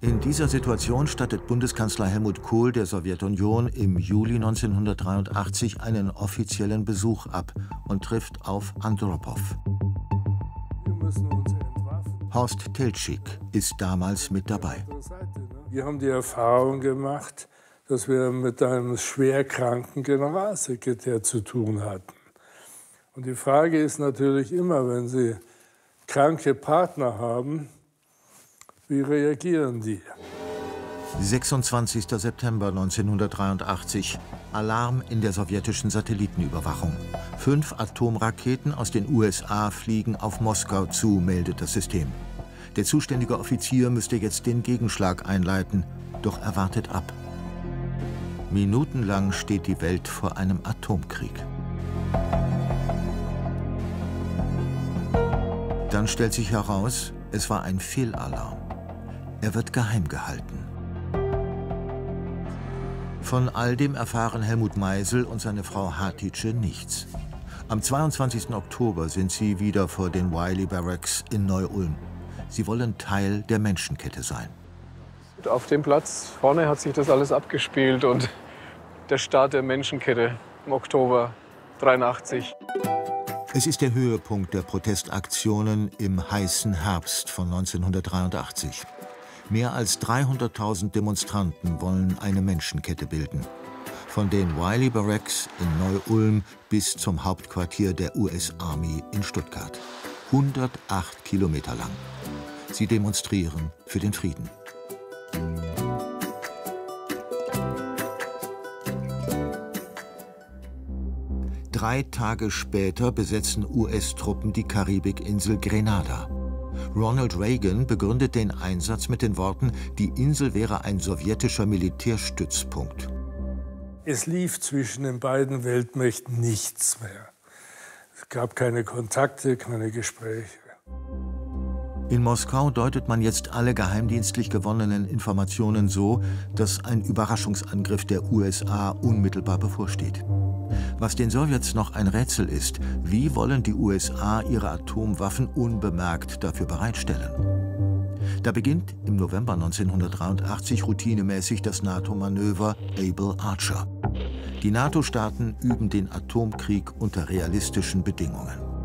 In 0.00 0.20
dieser 0.20 0.46
Situation 0.46 1.08
stattet 1.08 1.48
Bundeskanzler 1.48 2.06
Helmut 2.06 2.40
Kohl 2.42 2.70
der 2.70 2.86
Sowjetunion 2.86 3.66
im 3.66 3.98
Juli 3.98 4.36
1983 4.36 5.80
einen 5.80 6.10
offiziellen 6.10 6.84
Besuch 6.84 7.26
ab 7.26 7.52
und 7.88 8.04
trifft 8.04 8.46
auf 8.46 8.72
Andropow. 8.78 9.40
Horst 12.32 12.72
Teltschik 12.74 13.40
ist 13.50 13.74
damals 13.78 14.30
mit 14.30 14.48
dabei. 14.48 14.86
Wir 15.70 15.84
haben 15.84 15.98
die 15.98 16.08
Erfahrung 16.08 16.80
gemacht, 16.80 17.46
dass 17.88 18.08
wir 18.08 18.30
mit 18.30 18.62
einem 18.62 18.96
schwerkranken 18.96 20.02
Generalsekretär 20.02 21.22
zu 21.22 21.40
tun 21.40 21.84
hatten. 21.84 22.14
Und 23.14 23.26
die 23.26 23.34
Frage 23.34 23.82
ist 23.82 23.98
natürlich 23.98 24.50
immer, 24.50 24.88
wenn 24.88 25.08
Sie 25.08 25.36
kranke 26.06 26.54
Partner 26.54 27.18
haben, 27.18 27.68
wie 28.88 29.02
reagieren 29.02 29.82
die? 29.82 30.00
26. 31.20 32.06
September 32.08 32.68
1983. 32.68 34.18
Alarm 34.52 35.02
in 35.10 35.20
der 35.20 35.32
sowjetischen 35.32 35.90
Satellitenüberwachung. 35.90 36.96
Fünf 37.36 37.74
Atomraketen 37.78 38.72
aus 38.72 38.90
den 38.90 39.12
USA 39.12 39.70
fliegen 39.70 40.16
auf 40.16 40.40
Moskau 40.40 40.86
zu, 40.86 41.08
meldet 41.08 41.60
das 41.60 41.74
System. 41.74 42.10
Der 42.78 42.84
zuständige 42.84 43.40
Offizier 43.40 43.90
müsste 43.90 44.14
jetzt 44.14 44.46
den 44.46 44.62
Gegenschlag 44.62 45.28
einleiten, 45.28 45.84
doch 46.22 46.40
er 46.40 46.54
wartet 46.54 46.90
ab. 46.90 47.12
Minutenlang 48.52 49.32
steht 49.32 49.66
die 49.66 49.80
Welt 49.80 50.06
vor 50.06 50.36
einem 50.36 50.60
Atomkrieg. 50.62 51.44
Dann 55.90 56.06
stellt 56.06 56.32
sich 56.32 56.52
heraus, 56.52 57.12
es 57.32 57.50
war 57.50 57.64
ein 57.64 57.80
Fehlalarm. 57.80 58.58
Er 59.40 59.56
wird 59.56 59.72
geheim 59.72 60.06
gehalten. 60.06 60.64
Von 63.22 63.48
all 63.48 63.76
dem 63.76 63.96
erfahren 63.96 64.42
Helmut 64.42 64.76
Meisel 64.76 65.24
und 65.24 65.40
seine 65.40 65.64
Frau 65.64 65.94
Hatice 65.94 66.54
nichts. 66.54 67.08
Am 67.66 67.82
22. 67.82 68.50
Oktober 68.50 69.08
sind 69.08 69.32
sie 69.32 69.58
wieder 69.58 69.88
vor 69.88 70.10
den 70.10 70.30
Wiley 70.30 70.66
Barracks 70.66 71.24
in 71.32 71.44
Neu-Ulm. 71.44 71.96
Sie 72.48 72.66
wollen 72.66 72.96
Teil 72.98 73.42
der 73.48 73.58
Menschenkette 73.58 74.22
sein. 74.22 74.48
Auf 75.48 75.66
dem 75.66 75.82
Platz 75.82 76.32
vorne 76.40 76.68
hat 76.68 76.80
sich 76.80 76.92
das 76.92 77.10
alles 77.10 77.30
abgespielt 77.30 78.04
und 78.04 78.28
der 79.08 79.18
Start 79.18 79.52
der 79.52 79.62
Menschenkette 79.62 80.36
im 80.66 80.72
Oktober 80.72 81.32
83. 81.78 82.54
Es 83.54 83.66
ist 83.66 83.80
der 83.80 83.94
Höhepunkt 83.94 84.52
der 84.52 84.62
Protestaktionen 84.62 85.90
im 85.98 86.30
heißen 86.30 86.74
Herbst 86.74 87.30
von 87.30 87.46
1983. 87.46 88.82
Mehr 89.48 89.72
als 89.72 90.00
300.000 90.02 90.90
Demonstranten 90.90 91.80
wollen 91.80 92.18
eine 92.20 92.42
Menschenkette 92.42 93.06
bilden. 93.06 93.40
Von 94.08 94.28
den 94.28 94.56
Wiley 94.56 94.90
Barracks 94.90 95.48
in 95.60 95.92
Neu-Ulm 95.92 96.42
bis 96.68 96.96
zum 96.96 97.24
Hauptquartier 97.24 97.94
der 97.94 98.14
US 98.16 98.52
Army 98.58 99.02
in 99.12 99.22
Stuttgart. 99.22 99.78
108 100.30 101.24
Kilometer 101.24 101.74
lang. 101.74 101.90
Sie 102.72 102.86
demonstrieren 102.86 103.72
für 103.86 103.98
den 103.98 104.12
Frieden. 104.12 104.48
Drei 111.72 112.02
Tage 112.02 112.50
später 112.50 113.12
besetzen 113.12 113.64
US-Truppen 113.64 114.52
die 114.52 114.64
Karibikinsel 114.66 115.58
Grenada. 115.58 116.28
Ronald 116.96 117.38
Reagan 117.38 117.86
begründet 117.86 118.34
den 118.34 118.50
Einsatz 118.50 119.08
mit 119.08 119.22
den 119.22 119.36
Worten, 119.36 119.70
die 119.98 120.08
Insel 120.16 120.54
wäre 120.54 120.84
ein 120.84 120.98
sowjetischer 120.98 121.66
Militärstützpunkt. 121.66 123.08
Es 124.04 124.26
lief 124.26 124.58
zwischen 124.58 125.04
den 125.04 125.20
beiden 125.20 125.64
Weltmächten 125.64 126.40
nichts 126.40 127.00
mehr. 127.00 127.28
Es 128.16 128.28
gab 128.28 128.56
keine 128.56 128.82
Kontakte, 128.82 129.56
keine 129.56 129.90
Gespräche. 129.92 130.67
In 132.10 132.22
Moskau 132.22 132.70
deutet 132.70 133.06
man 133.06 133.20
jetzt 133.20 133.52
alle 133.52 133.74
geheimdienstlich 133.74 134.48
gewonnenen 134.48 135.06
Informationen 135.06 135.88
so, 135.88 136.22
dass 136.54 136.82
ein 136.82 137.02
Überraschungsangriff 137.02 138.06
der 138.06 138.32
USA 138.32 138.90
unmittelbar 138.90 139.58
bevorsteht. 139.58 140.24
Was 140.98 141.16
den 141.16 141.28
Sowjets 141.28 141.74
noch 141.74 141.94
ein 141.94 142.08
Rätsel 142.08 142.48
ist, 142.48 142.80
wie 143.02 143.34
wollen 143.34 143.62
die 143.62 143.74
USA 143.74 144.40
ihre 144.40 144.70
Atomwaffen 144.70 145.48
unbemerkt 145.48 146.42
dafür 146.42 146.66
bereitstellen? 146.66 147.30
Da 148.42 148.52
beginnt 148.52 148.94
im 149.04 149.16
November 149.16 149.52
1983 149.52 150.86
routinemäßig 150.86 151.60
das 151.60 151.82
NATO-Manöver 151.82 152.74
Able 152.98 153.34
Archer. 153.38 153.86
Die 154.62 154.70
NATO-Staaten 154.70 155.56
üben 155.62 155.90
den 155.90 156.10
Atomkrieg 156.10 156.90
unter 156.98 157.28
realistischen 157.28 158.02
Bedingungen. 158.02 158.77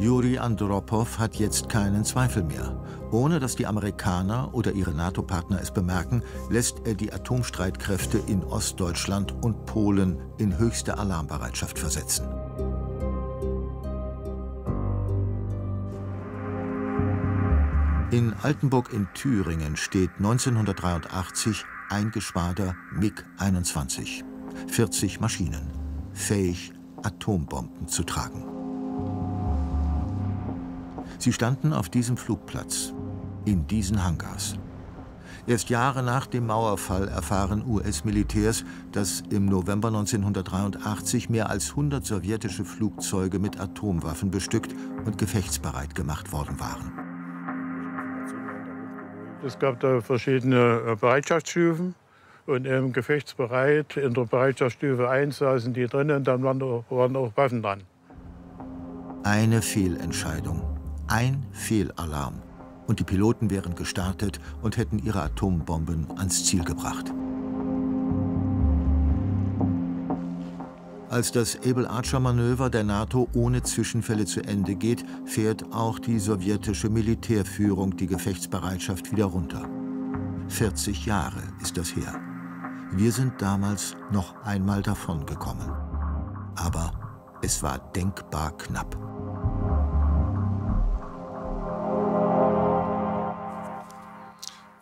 Juri 0.00 0.38
Andropow 0.38 1.18
hat 1.18 1.36
jetzt 1.36 1.68
keinen 1.68 2.06
Zweifel 2.06 2.42
mehr. 2.42 2.74
Ohne 3.10 3.38
dass 3.38 3.54
die 3.54 3.66
Amerikaner 3.66 4.48
oder 4.54 4.72
ihre 4.72 4.94
NATO-Partner 4.94 5.60
es 5.60 5.70
bemerken, 5.72 6.22
lässt 6.48 6.86
er 6.86 6.94
die 6.94 7.12
Atomstreitkräfte 7.12 8.16
in 8.26 8.42
Ostdeutschland 8.42 9.34
und 9.42 9.66
Polen 9.66 10.18
in 10.38 10.56
höchste 10.56 10.96
Alarmbereitschaft 10.96 11.78
versetzen. 11.78 12.26
In 18.10 18.32
Altenburg 18.42 18.94
in 18.94 19.06
Thüringen 19.12 19.76
steht 19.76 20.10
1983 20.16 21.66
ein 21.90 22.10
Geschwader 22.10 22.74
MiG-21. 22.94 24.24
40 24.66 25.20
Maschinen, 25.20 25.70
fähig, 26.14 26.72
Atombomben 27.02 27.86
zu 27.86 28.02
tragen. 28.02 28.49
Sie 31.20 31.32
standen 31.34 31.74
auf 31.74 31.90
diesem 31.90 32.16
Flugplatz, 32.16 32.94
in 33.44 33.66
diesen 33.66 34.02
Hangars. 34.02 34.54
Erst 35.46 35.68
Jahre 35.68 36.02
nach 36.02 36.26
dem 36.26 36.46
Mauerfall 36.46 37.08
erfahren 37.08 37.62
US-Militärs, 37.66 38.64
dass 38.92 39.22
im 39.30 39.44
November 39.44 39.88
1983 39.88 41.28
mehr 41.28 41.50
als 41.50 41.70
100 41.70 42.04
sowjetische 42.06 42.64
Flugzeuge 42.64 43.38
mit 43.38 43.60
Atomwaffen 43.60 44.30
bestückt 44.30 44.74
und 45.04 45.18
gefechtsbereit 45.18 45.94
gemacht 45.94 46.32
worden 46.32 46.58
waren. 46.58 46.92
Es 49.44 49.58
gab 49.58 49.78
da 49.80 50.00
verschiedene 50.00 50.80
äh, 50.86 50.96
Bereitschaftsstufen. 50.96 51.94
Und 52.46 52.66
im 52.66 52.92
Gefechtsbereit, 52.94 53.96
in 53.96 54.14
der 54.14 54.24
Bereitschaftsstufe 54.24 55.08
1 55.08 55.38
saßen 55.38 55.74
die 55.74 55.86
drinnen, 55.86 56.24
dann 56.24 56.42
waren, 56.42 56.60
waren 56.60 57.14
auch 57.14 57.30
Waffen 57.36 57.62
dran. 57.62 57.82
Eine 59.22 59.60
Fehlentscheidung, 59.60 60.79
ein 61.10 61.44
Fehlalarm. 61.52 62.40
Und 62.86 63.00
die 63.00 63.04
Piloten 63.04 63.50
wären 63.50 63.74
gestartet 63.74 64.40
und 64.62 64.76
hätten 64.76 64.98
ihre 64.98 65.22
Atombomben 65.22 66.06
ans 66.16 66.44
Ziel 66.44 66.64
gebracht. 66.64 67.12
Als 71.08 71.32
das 71.32 71.56
Able-Archer-Manöver 71.56 72.70
der 72.70 72.84
NATO 72.84 73.28
ohne 73.34 73.64
Zwischenfälle 73.64 74.26
zu 74.26 74.42
Ende 74.42 74.76
geht, 74.76 75.04
fährt 75.24 75.72
auch 75.72 75.98
die 75.98 76.20
sowjetische 76.20 76.88
Militärführung 76.88 77.96
die 77.96 78.06
Gefechtsbereitschaft 78.06 79.10
wieder 79.10 79.24
runter. 79.24 79.68
40 80.48 81.06
Jahre 81.06 81.42
ist 81.60 81.76
das 81.76 81.94
her. 81.96 82.14
Wir 82.92 83.10
sind 83.10 83.42
damals 83.42 83.96
noch 84.12 84.34
einmal 84.44 84.82
davongekommen. 84.82 85.70
Aber 86.56 86.92
es 87.42 87.62
war 87.62 87.78
denkbar 87.92 88.56
knapp. 88.56 89.09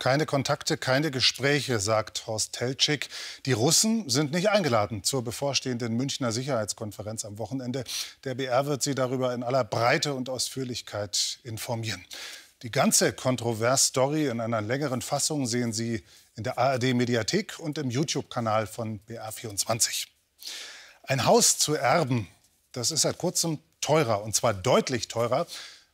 Keine 0.08 0.24
Kontakte, 0.24 0.78
keine 0.78 1.10
Gespräche, 1.10 1.80
sagt 1.80 2.26
Horst 2.26 2.54
Teltschik. 2.54 3.10
Die 3.44 3.52
Russen 3.52 4.08
sind 4.08 4.32
nicht 4.32 4.48
eingeladen 4.48 5.04
zur 5.04 5.22
bevorstehenden 5.22 5.98
Münchner 5.98 6.32
Sicherheitskonferenz 6.32 7.26
am 7.26 7.36
Wochenende. 7.36 7.84
Der 8.24 8.34
BR 8.34 8.64
wird 8.64 8.82
sie 8.82 8.94
darüber 8.94 9.34
in 9.34 9.42
aller 9.42 9.64
Breite 9.64 10.14
und 10.14 10.30
Ausführlichkeit 10.30 11.40
informieren. 11.42 12.02
Die 12.62 12.70
ganze 12.70 13.12
Kontrovers-Story 13.12 14.28
in 14.28 14.40
einer 14.40 14.62
längeren 14.62 15.02
Fassung 15.02 15.46
sehen 15.46 15.74
Sie 15.74 16.02
in 16.36 16.42
der 16.42 16.56
ARD-Mediathek 16.56 17.58
und 17.58 17.76
im 17.76 17.90
YouTube-Kanal 17.90 18.66
von 18.66 19.00
BR24. 19.10 20.06
Ein 21.02 21.26
Haus 21.26 21.58
zu 21.58 21.74
erben, 21.74 22.28
das 22.72 22.92
ist 22.92 23.02
seit 23.02 23.18
kurzem 23.18 23.58
teurer, 23.82 24.22
und 24.22 24.34
zwar 24.34 24.54
deutlich 24.54 25.08
teurer 25.08 25.46